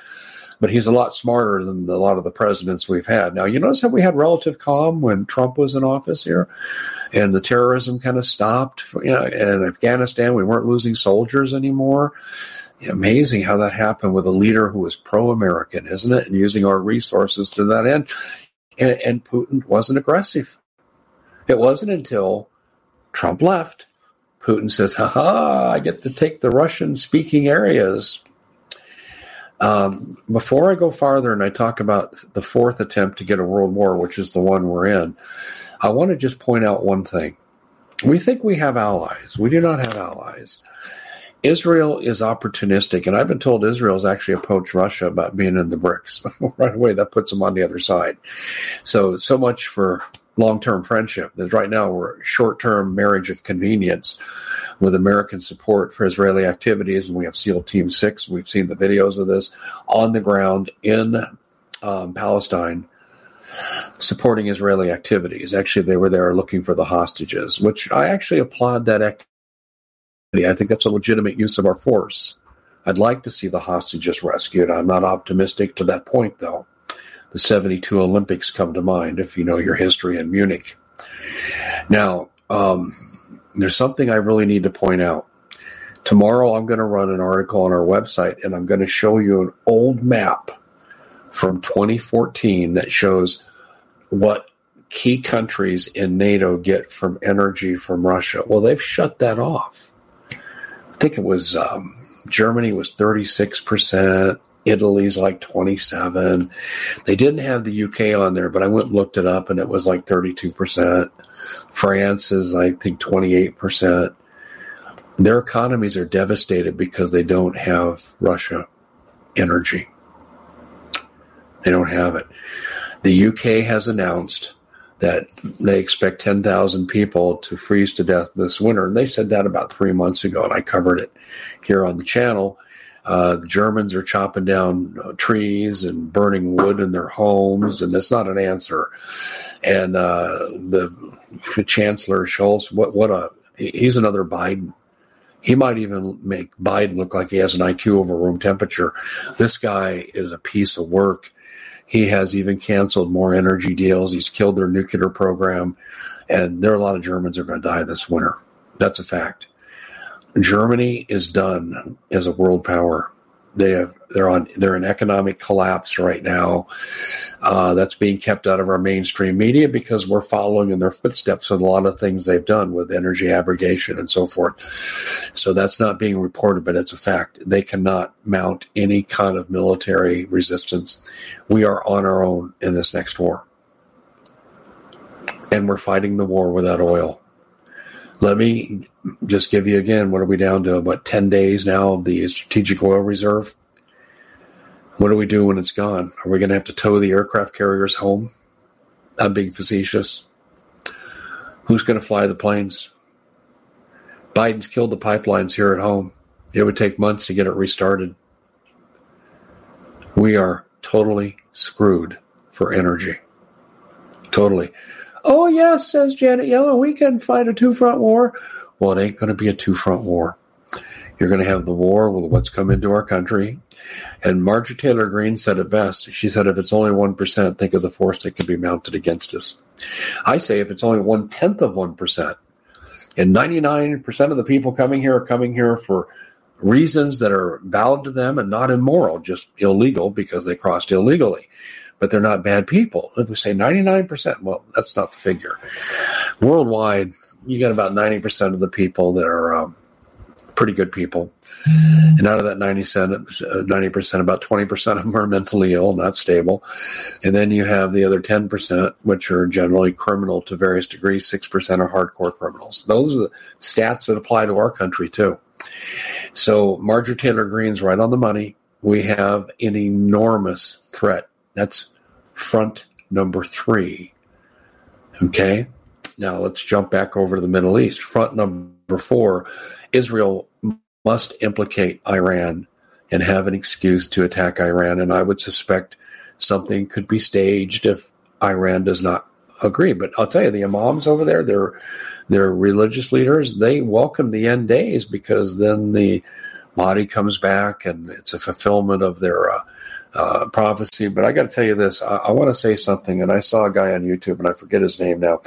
But 0.59 0.71
he's 0.71 0.87
a 0.87 0.92
lot 0.92 1.12
smarter 1.12 1.62
than 1.62 1.88
a 1.88 1.97
lot 1.97 2.16
of 2.16 2.25
the 2.25 2.31
presidents 2.31 2.88
we've 2.88 3.07
had. 3.07 3.35
Now, 3.35 3.45
you 3.45 3.61
notice 3.61 3.83
how 3.83 3.88
we 3.88 4.01
had 4.01 4.16
relative 4.16 4.59
calm 4.59 5.03
when 5.03 5.27
Trump 5.27 5.59
was 5.59 5.75
in 5.75 5.85
office 5.85 6.25
here, 6.25 6.49
and 7.12 7.35
the 7.35 7.42
terrorism 7.42 7.99
kind 8.01 8.16
of 8.16 8.25
stopped. 8.25 8.85
You 8.95 9.11
know, 9.11 9.25
in 9.25 9.66
Afghanistan, 9.66 10.35
we 10.35 10.45
weren't 10.45 10.66
losing 10.66 10.95
soldiers 10.95 11.53
anymore. 11.53 12.14
Amazing 12.90 13.42
how 13.42 13.59
that 13.59 13.73
happened 13.73 14.14
with 14.14 14.27
a 14.27 14.31
leader 14.31 14.71
who 14.71 14.79
was 14.79 14.97
pro-American, 14.97 15.87
isn't 15.87 16.12
it? 16.12 16.27
And 16.27 16.37
using 16.37 16.64
our 16.64 16.79
resources 16.79 17.51
to 17.51 17.64
that 17.66 17.87
end. 17.87 18.11
And, 18.79 19.01
and 19.01 19.25
Putin 19.25 19.64
wasn't 19.66 19.99
aggressive. 19.99 20.59
It 21.49 21.59
wasn't 21.59 21.92
until 21.92 22.49
Trump 23.12 23.40
left. 23.40 23.87
Putin 24.40 24.71
says, 24.71 24.95
ha, 24.95 25.09
ha, 25.09 25.71
I 25.73 25.81
get 25.81 26.03
to 26.03 26.12
take 26.12 26.40
the 26.40 26.51
Russian 26.51 26.95
speaking 26.95 27.49
areas. 27.49 28.23
Um, 29.61 30.16
before 30.31 30.71
I 30.71 30.75
go 30.75 30.90
farther 30.90 31.33
and 31.33 31.42
I 31.42 31.49
talk 31.49 31.81
about 31.81 32.14
the 32.35 32.42
fourth 32.42 32.81
attempt 32.81 33.19
to 33.19 33.25
get 33.25 33.38
a 33.38 33.45
world 33.45 33.75
war, 33.75 33.97
which 33.97 34.19
is 34.19 34.33
the 34.33 34.40
one 34.40 34.69
we're 34.69 34.87
in, 34.87 35.16
I 35.81 35.88
want 35.90 36.11
to 36.11 36.16
just 36.16 36.38
point 36.38 36.64
out 36.64 36.85
one 36.85 37.05
thing. 37.05 37.37
We 38.05 38.19
think 38.19 38.45
we 38.45 38.57
have 38.57 38.77
allies. 38.77 39.38
We 39.38 39.49
do 39.49 39.61
not 39.61 39.79
have 39.79 39.97
allies. 39.97 40.62
Israel 41.42 41.99
is 41.99 42.21
opportunistic, 42.21 43.07
and 43.07 43.16
I've 43.16 43.29
been 43.29 43.38
told 43.38 43.64
Israel's 43.64 44.05
actually 44.05 44.35
approached 44.35 44.75
Russia 44.75 45.07
about 45.07 45.37
being 45.37 45.57
in 45.57 45.71
the 45.71 45.77
BRICS. 45.77 46.55
right 46.59 46.75
away, 46.75 46.92
that 46.95 47.12
puts 47.12 47.31
them 47.31 47.42
on 47.42 47.55
the 47.55 47.62
other 47.62 47.79
side. 47.79 48.16
So, 48.85 49.16
so 49.16 49.38
much 49.38 49.69
for 49.69 50.03
long 50.37 50.61
term 50.61 50.85
friendship. 50.85 51.33
That 51.37 51.53
right 51.53 51.70
now 51.70 51.90
we're 51.90 52.22
short 52.22 52.61
term 52.61 52.94
marriage 52.94 53.31
of 53.31 53.42
convenience 53.42 54.18
with 54.81 54.94
American 54.94 55.40
support 55.40 55.94
for 55.94 56.05
Israeli 56.05 56.44
activities, 56.44 57.09
and 57.09 57.16
we 57.16 57.25
have 57.25 57.37
SEAL 57.37 57.62
Team 57.62 57.90
Six. 57.90 58.29
We've 58.29 58.49
seen 58.49 58.68
the 58.68 58.77
videos 58.77 59.18
of 59.18 59.27
this 59.27 59.55
on 59.88 60.12
the 60.12 60.20
ground 60.20 60.70
in 60.83 61.16
um, 61.83 62.14
Palestine 62.14 62.87
supporting 63.99 64.49
Israeli 64.49 64.90
activities. 64.90 65.55
Actually, 65.55 65.87
they 65.87 65.96
were 65.96 66.11
there 66.11 66.35
looking 66.35 66.62
for 66.62 66.75
the 66.75 66.85
hostages, 66.85 67.61
which 67.61 67.90
I 67.92 68.09
actually 68.09 68.40
applaud 68.40 68.87
that 68.87 69.03
activity. 69.03 70.46
I 70.46 70.53
think 70.53 70.68
that's 70.68 70.85
a 70.85 70.90
legitimate 70.90 71.38
use 71.38 71.57
of 71.57 71.64
our 71.64 71.75
force. 71.75 72.35
I'd 72.85 72.99
like 72.99 73.22
to 73.22 73.31
see 73.31 73.49
the 73.49 73.61
hostages 73.61 74.22
rescued. 74.22 74.70
I'm 74.70 74.87
not 74.87 75.05
optimistic 75.05 75.77
to 75.77 75.85
that 75.85 76.07
point, 76.07 76.38
though 76.38 76.66
the 77.37 77.40
72 77.40 78.01
Olympics 78.01 78.51
come 78.51 78.72
to 78.72 78.81
mind 78.81 79.20
if 79.20 79.37
you 79.37 79.44
know 79.44 79.59
your 79.59 79.75
history 79.75 80.16
in 80.16 80.31
Munich. 80.31 80.79
Now, 81.90 82.31
um, 82.49 82.96
there's 83.55 83.77
something 83.77 84.09
I 84.09 84.14
really 84.14 84.46
need 84.46 84.62
to 84.62 84.70
point 84.70 85.03
out. 85.03 85.27
Tomorrow, 86.03 86.55
I'm 86.55 86.64
going 86.64 86.79
to 86.79 86.85
run 86.85 87.11
an 87.11 87.20
article 87.20 87.64
on 87.64 87.72
our 87.72 87.85
website 87.85 88.42
and 88.42 88.55
I'm 88.55 88.64
going 88.64 88.81
to 88.81 88.87
show 88.87 89.18
you 89.18 89.42
an 89.42 89.53
old 89.66 90.03
map 90.03 90.51
from 91.31 91.61
2014 91.61 92.72
that 92.72 92.90
shows 92.90 93.42
what 94.09 94.49
key 94.88 95.20
countries 95.20 95.88
in 95.88 96.16
NATO 96.16 96.57
get 96.57 96.90
from 96.90 97.18
energy 97.22 97.77
from 97.77 98.07
Russia. 98.07 98.44
Well, 98.46 98.62
they've 98.62 98.83
shut 98.83 99.18
that 99.18 99.38
off. 99.38 99.90
I 100.33 100.94
think 100.94 101.18
it 101.18 101.25
was 101.25 101.55
um, 101.55 101.99
Germany 102.31 102.72
was 102.72 102.94
36%, 102.96 104.40
Italy's 104.66 105.16
like 105.16 105.40
27. 105.40 106.50
They 107.07 107.16
didn't 107.16 107.40
have 107.40 107.64
the 107.64 107.85
UK 107.85 108.20
on 108.20 108.35
there, 108.35 108.50
but 108.50 108.62
I 108.62 108.66
went 108.66 108.88
and 108.88 108.96
looked 108.96 109.16
it 109.16 109.24
up 109.24 109.48
and 109.48 109.59
it 109.59 109.68
was 109.68 109.87
like 109.87 110.05
32%. 110.05 111.11
France 111.70 112.33
is, 112.33 112.55
I 112.55 112.72
think, 112.72 113.00
28%. 113.00 114.14
Their 115.18 115.38
economies 115.38 115.96
are 115.96 116.05
devastated 116.05 116.76
because 116.76 117.12
they 117.12 117.22
don't 117.22 117.57
have 117.57 118.14
Russia 118.20 118.66
energy. 119.37 119.88
They 121.62 121.70
don't 121.70 121.90
have 121.90 122.16
it. 122.16 122.26
The 123.02 123.29
UK 123.29 123.64
has 123.66 123.88
announced 123.88 124.55
that 124.98 125.29
they 125.61 125.79
expect 125.79 126.20
10,000 126.22 126.87
people 126.87 127.37
to 127.37 127.57
freeze 127.57 127.92
to 127.94 128.05
death 128.05 128.29
this 128.35 128.61
winter. 128.61 128.87
And 128.87 128.96
they 128.96 129.07
said 129.07 129.29
that 129.29 129.46
about 129.46 129.72
three 129.72 129.92
months 129.92 130.24
ago, 130.24 130.42
and 130.42 130.52
I 130.52 130.61
covered 130.61 131.00
it 131.00 131.12
here 131.62 131.85
on 131.85 131.98
the 131.98 132.05
channel. 132.05 132.59
Uh, 133.07 133.37
Germans 133.47 133.95
are 133.95 134.03
chopping 134.03 134.45
down 134.45 134.97
uh, 135.03 135.12
trees 135.16 135.85
and 135.85 136.12
burning 136.12 136.57
wood 136.57 136.81
in 136.81 136.90
their 136.90 137.07
homes, 137.07 137.81
and 137.81 137.95
that's 137.95 138.11
not 138.11 138.29
an 138.29 138.37
answer. 138.37 138.90
And 139.62 139.95
uh, 139.95 140.38
the 140.51 140.90
Chancellor 141.66 142.27
Scholz, 142.27 142.73
what 142.73 142.95
what 142.95 143.11
a 143.12 143.31
he's 143.57 143.97
another 143.97 144.25
Biden. 144.25 144.75
He 145.40 145.55
might 145.55 145.79
even 145.79 146.19
make 146.27 146.51
Biden 146.57 146.97
look 146.97 147.14
like 147.14 147.31
he 147.31 147.37
has 147.37 147.55
an 147.55 147.61
IQ 147.61 147.99
over 147.99 148.16
room 148.16 148.40
temperature. 148.40 148.92
This 149.38 149.57
guy 149.57 150.07
is 150.12 150.33
a 150.33 150.38
piece 150.38 150.77
of 150.77 150.88
work. 150.88 151.33
He 151.87 152.09
has 152.09 152.35
even 152.35 152.59
canceled 152.59 153.12
more 153.12 153.33
energy 153.33 153.77
deals. 153.77 154.11
He's 154.11 154.29
killed 154.29 154.57
their 154.57 154.66
nuclear 154.66 155.09
program, 155.09 155.77
and 156.29 156.61
there 156.61 156.73
are 156.73 156.77
a 156.77 156.83
lot 156.83 156.97
of 156.97 157.03
Germans 157.03 157.37
that 157.37 157.42
are 157.42 157.45
going 157.45 157.62
to 157.62 157.69
die 157.69 157.85
this 157.85 158.09
winter. 158.11 158.37
That's 158.79 158.99
a 158.99 159.05
fact. 159.05 159.47
Germany 160.40 161.07
is 161.09 161.29
done 161.29 161.99
as 162.11 162.27
a 162.27 162.33
world 162.33 162.64
power. 162.64 163.12
They 163.55 163.70
have 163.70 163.94
they're 164.11 164.29
on 164.29 164.49
they're 164.57 164.77
in 164.77 164.85
economic 164.85 165.38
collapse 165.38 165.99
right 165.99 166.22
now. 166.22 166.66
Uh, 167.40 167.75
that's 167.75 167.94
being 167.94 168.18
kept 168.18 168.46
out 168.46 168.61
of 168.61 168.68
our 168.68 168.79
mainstream 168.79 169.38
media 169.38 169.68
because 169.68 170.07
we're 170.07 170.20
following 170.20 170.70
in 170.70 170.79
their 170.79 170.90
footsteps 170.90 171.49
with 171.49 171.61
a 171.61 171.64
lot 171.64 171.87
of 171.87 171.99
things 171.99 172.25
they've 172.25 172.44
done 172.44 172.72
with 172.75 172.92
energy 172.92 173.31
abrogation 173.31 173.99
and 173.99 174.11
so 174.11 174.27
forth. 174.27 174.61
So 175.35 175.53
that's 175.53 175.81
not 175.81 175.99
being 175.99 176.18
reported, 176.18 176.64
but 176.64 176.77
it's 176.77 176.92
a 176.92 176.99
fact. 176.99 177.38
They 177.46 177.62
cannot 177.62 178.14
mount 178.25 178.66
any 178.75 179.03
kind 179.03 179.37
of 179.37 179.49
military 179.49 180.27
resistance. 180.27 181.01
We 181.49 181.64
are 181.64 181.87
on 181.87 182.05
our 182.05 182.25
own 182.25 182.53
in 182.61 182.75
this 182.75 182.92
next 182.92 183.18
war, 183.18 183.44
and 185.51 185.68
we're 185.68 185.79
fighting 185.79 186.16
the 186.16 186.27
war 186.27 186.53
without 186.53 186.81
oil. 186.81 187.20
Let 188.20 188.37
me 188.38 188.88
just 189.27 189.51
give 189.51 189.66
you 189.66 189.79
again 189.79 190.11
what 190.11 190.21
are 190.21 190.27
we 190.27 190.37
down 190.37 190.64
to? 190.64 190.77
About 190.77 191.05
10 191.05 191.31
days 191.31 191.66
now 191.66 191.95
of 191.95 192.05
the 192.05 192.27
strategic 192.29 192.83
oil 192.83 192.99
reserve? 192.99 193.55
What 194.97 195.11
do 195.11 195.16
we 195.16 195.27
do 195.27 195.45
when 195.47 195.59
it's 195.59 195.73
gone? 195.73 196.12
Are 196.25 196.31
we 196.31 196.38
going 196.38 196.49
to 196.49 196.55
have 196.55 196.64
to 196.64 196.73
tow 196.73 196.99
the 196.99 197.11
aircraft 197.11 197.55
carriers 197.55 197.95
home? 197.95 198.31
I'm 199.19 199.35
being 199.35 199.53
facetious. 199.53 200.25
Who's 201.64 201.83
going 201.83 202.01
to 202.01 202.07
fly 202.07 202.27
the 202.27 202.35
planes? 202.35 202.90
Biden's 204.35 204.66
killed 204.66 204.90
the 204.90 204.97
pipelines 204.97 205.55
here 205.55 205.75
at 205.75 205.81
home. 205.81 206.12
It 206.53 206.62
would 206.62 206.77
take 206.77 206.99
months 206.99 207.27
to 207.27 207.35
get 207.35 207.47
it 207.47 207.55
restarted. 207.55 208.14
We 210.14 210.37
are 210.37 210.66
totally 210.81 211.37
screwed 211.53 212.19
for 212.51 212.73
energy. 212.73 213.16
Totally. 214.31 214.71
Oh, 215.25 215.47
yes, 215.47 215.90
says 215.90 216.14
Janet 216.14 216.47
Yellen, 216.47 216.79
we 216.79 216.95
can 216.95 217.19
fight 217.19 217.49
a 217.49 217.55
two 217.55 217.75
front 217.75 218.01
war. 218.01 218.35
Well, 218.79 218.97
it 218.97 219.03
ain't 219.03 219.17
going 219.17 219.29
to 219.29 219.35
be 219.35 219.49
a 219.49 219.55
two 219.55 219.75
front 219.75 220.05
war. 220.05 220.37
You're 221.19 221.31
going 221.31 221.41
to 221.41 221.49
have 221.49 221.65
the 221.65 221.73
war 221.73 222.11
with 222.11 222.31
what's 222.31 222.51
come 222.51 222.71
into 222.71 222.91
our 222.91 223.03
country. 223.03 223.59
And 224.23 224.45
Marjorie 224.45 224.77
Taylor 224.77 225.07
Greene 225.07 225.39
said 225.39 225.59
it 225.59 225.71
best. 225.71 226.11
She 226.12 226.29
said, 226.29 226.47
if 226.47 226.59
it's 226.59 226.73
only 226.73 226.91
1%, 226.91 227.59
think 227.59 227.75
of 227.75 227.83
the 227.83 227.91
force 227.91 228.23
that 228.23 228.37
can 228.37 228.47
be 228.47 228.57
mounted 228.57 228.95
against 228.95 229.35
us. 229.35 229.59
I 230.27 230.39
say, 230.39 230.61
if 230.61 230.71
it's 230.71 230.85
only 230.85 231.01
one 231.01 231.29
tenth 231.29 231.62
of 231.62 231.75
1%, 231.75 232.37
and 233.17 233.35
99% 233.35 234.31
of 234.31 234.37
the 234.37 234.45
people 234.45 234.73
coming 234.73 235.01
here 235.01 235.17
are 235.17 235.27
coming 235.27 235.55
here 235.55 235.79
for 235.79 236.09
reasons 236.59 237.19
that 237.21 237.33
are 237.33 237.61
valid 237.65 238.05
to 238.05 238.11
them 238.11 238.39
and 238.39 238.51
not 238.51 238.71
immoral, 238.71 239.19
just 239.19 239.49
illegal 239.59 240.11
because 240.11 240.45
they 240.45 240.55
crossed 240.55 240.93
illegally 240.93 241.49
but 241.99 242.11
they're 242.11 242.21
not 242.21 242.45
bad 242.45 242.67
people. 242.67 243.12
If 243.17 243.29
we 243.29 243.35
say 243.35 243.53
99%, 243.53 244.43
well, 244.43 244.65
that's 244.75 244.97
not 244.97 245.12
the 245.12 245.19
figure. 245.19 245.59
Worldwide, 246.41 247.15
you 247.46 247.61
got 247.61 247.72
about 247.72 247.92
90% 247.92 248.54
of 248.54 248.61
the 248.61 248.68
people 248.68 249.12
that 249.14 249.24
are 249.24 249.54
um, 249.54 249.76
pretty 250.54 250.72
good 250.72 250.90
people. 250.90 251.32
And 251.66 252.26
out 252.26 252.38
of 252.38 252.44
that 252.44 252.59
90%, 252.59 254.20
about 254.20 254.40
20% 254.40 254.96
of 254.96 255.02
them 255.04 255.16
are 255.16 255.26
mentally 255.26 255.74
ill, 255.74 255.94
not 255.94 256.16
stable. 256.16 256.64
And 257.22 257.35
then 257.35 257.50
you 257.50 257.64
have 257.64 257.92
the 257.92 258.04
other 258.04 258.20
10%, 258.20 258.94
which 259.02 259.30
are 259.30 259.46
generally 259.46 259.92
criminal 259.92 260.42
to 260.42 260.56
various 260.56 260.87
degrees. 260.87 261.30
6% 261.30 261.78
are 261.78 261.88
hardcore 261.88 262.35
criminals. 262.35 262.85
Those 262.87 263.16
are 263.16 263.20
the 263.20 263.30
stats 263.59 264.06
that 264.06 264.16
apply 264.16 264.46
to 264.46 264.56
our 264.56 264.70
country, 264.70 265.09
too. 265.09 265.38
So 266.32 266.76
Marjorie 266.78 267.16
Taylor 267.16 267.44
Greene's 267.44 267.82
right 267.82 267.98
on 267.98 268.11
the 268.11 268.16
money. 268.16 268.56
We 268.82 269.02
have 269.02 269.50
an 269.61 269.76
enormous 269.76 270.78
threat 270.90 271.28
that's 271.54 271.88
front 272.35 272.87
number 273.11 273.42
three. 273.44 274.12
Okay. 275.22 275.66
Now 276.18 276.38
let's 276.38 276.62
jump 276.62 276.90
back 276.90 277.16
over 277.16 277.37
to 277.37 277.42
the 277.42 277.48
Middle 277.48 277.79
East. 277.79 278.02
Front 278.02 278.35
number 278.35 278.98
four 278.98 279.46
Israel 279.92 280.48
must 281.05 281.35
implicate 281.40 282.00
Iran 282.09 282.66
and 283.11 283.22
have 283.22 283.46
an 283.46 283.55
excuse 283.55 284.07
to 284.09 284.24
attack 284.24 284.59
Iran. 284.59 285.00
And 285.00 285.12
I 285.12 285.22
would 285.22 285.40
suspect 285.40 285.96
something 286.38 286.87
could 286.87 287.07
be 287.07 287.18
staged 287.18 287.87
if 287.87 288.11
Iran 288.42 288.85
does 288.85 289.02
not 289.02 289.26
agree. 289.62 289.92
But 289.92 290.12
I'll 290.18 290.26
tell 290.26 290.42
you, 290.42 290.50
the 290.50 290.64
imams 290.64 291.07
over 291.07 291.24
there, 291.24 291.42
they're 291.42 291.81
they're 292.29 292.52
religious 292.52 293.12
leaders. 293.12 293.57
They 293.57 293.81
welcome 293.81 294.31
the 294.31 294.48
end 294.48 294.68
days 294.68 295.05
because 295.05 295.59
then 295.59 295.92
the 295.92 296.22
Mahdi 296.74 297.07
comes 297.07 297.38
back 297.38 297.87
and 297.87 298.11
it's 298.11 298.35
a 298.35 298.38
fulfillment 298.38 299.02
of 299.02 299.20
their 299.20 299.50
uh, 299.50 299.61
uh, 300.16 300.48
prophecy. 300.48 301.09
But 301.09 301.24
I 301.24 301.33
got 301.33 301.50
to 301.50 301.55
tell 301.55 301.64
you 301.64 301.74
this: 301.74 302.02
I, 302.02 302.16
I 302.16 302.33
want 302.33 302.48
to 302.48 302.55
say 302.55 302.76
something. 302.76 303.22
And 303.22 303.31
I 303.31 303.40
saw 303.40 303.66
a 303.66 303.72
guy 303.72 303.92
on 303.92 304.02
YouTube, 304.02 304.38
and 304.38 304.48
I 304.48 304.52
forget 304.52 304.83
his 304.83 304.98
name 304.98 305.20
now. 305.20 305.42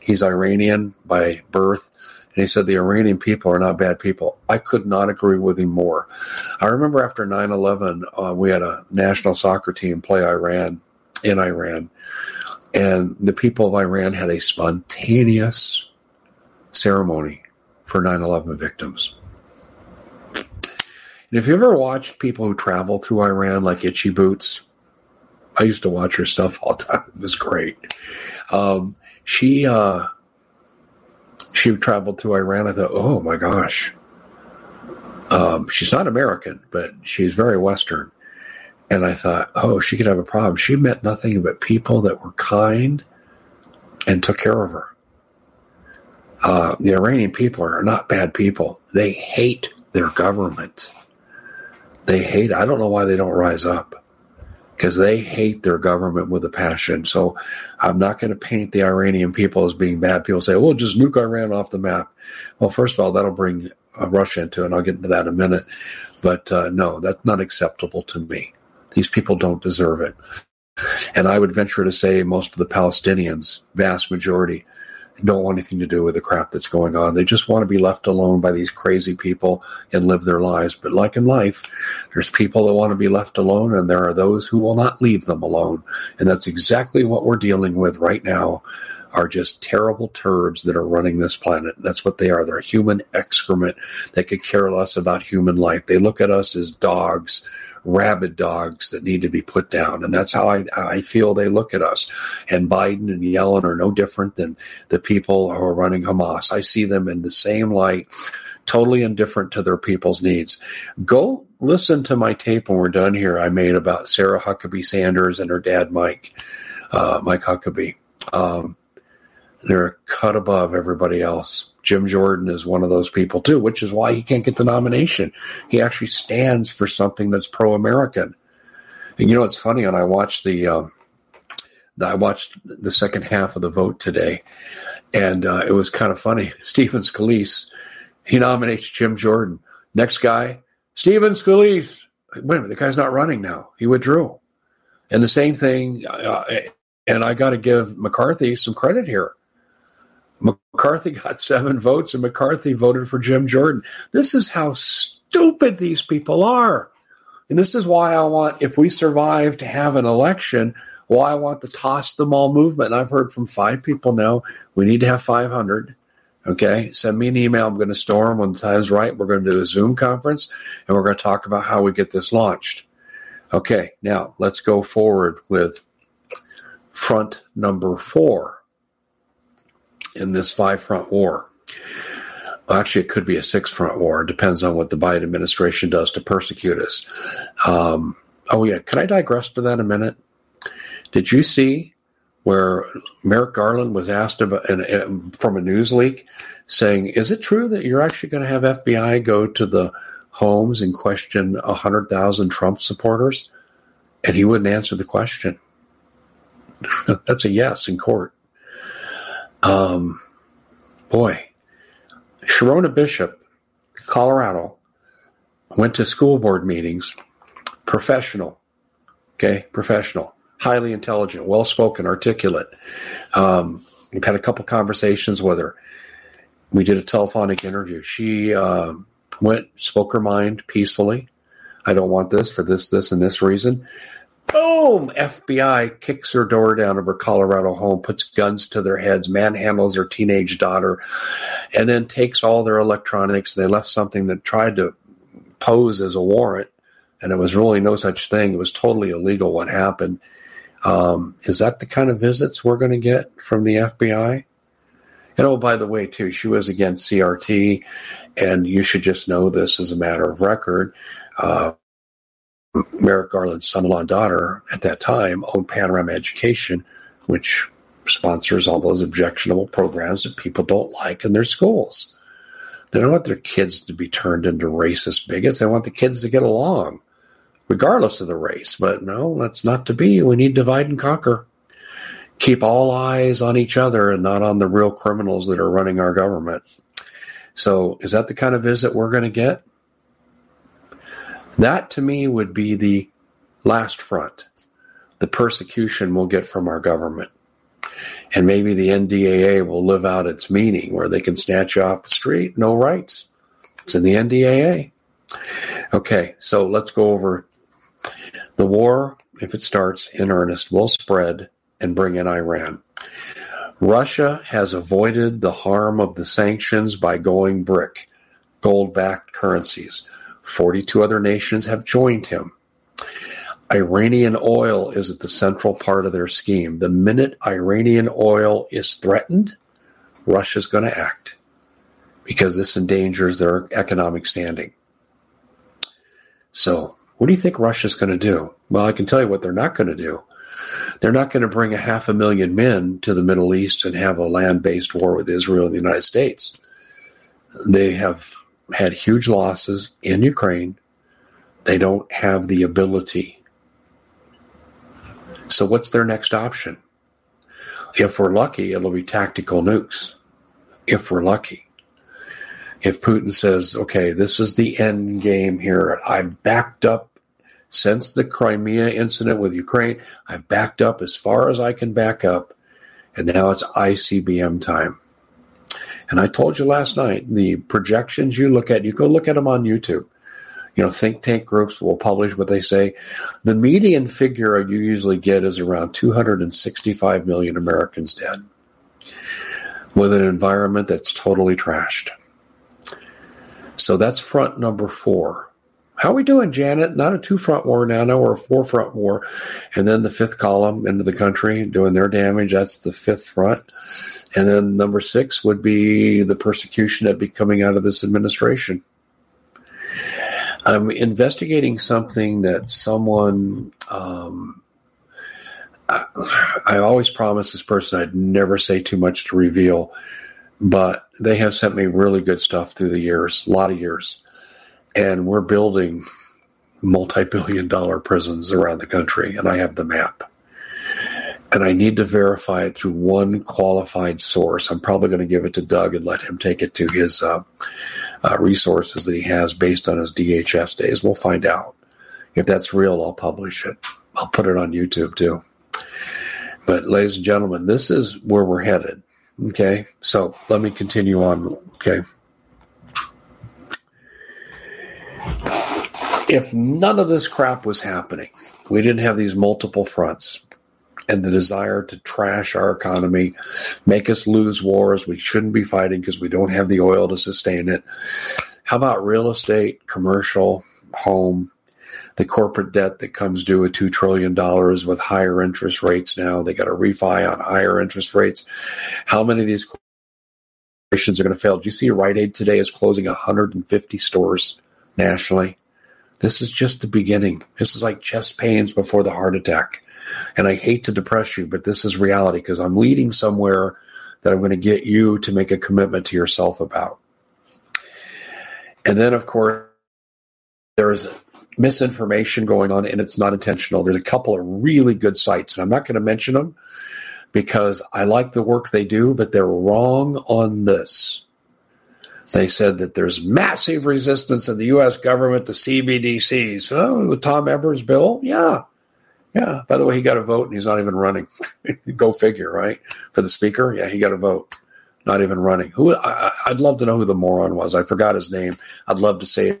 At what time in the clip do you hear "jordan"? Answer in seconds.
122.06-122.48, 139.16-139.60, 153.46-153.82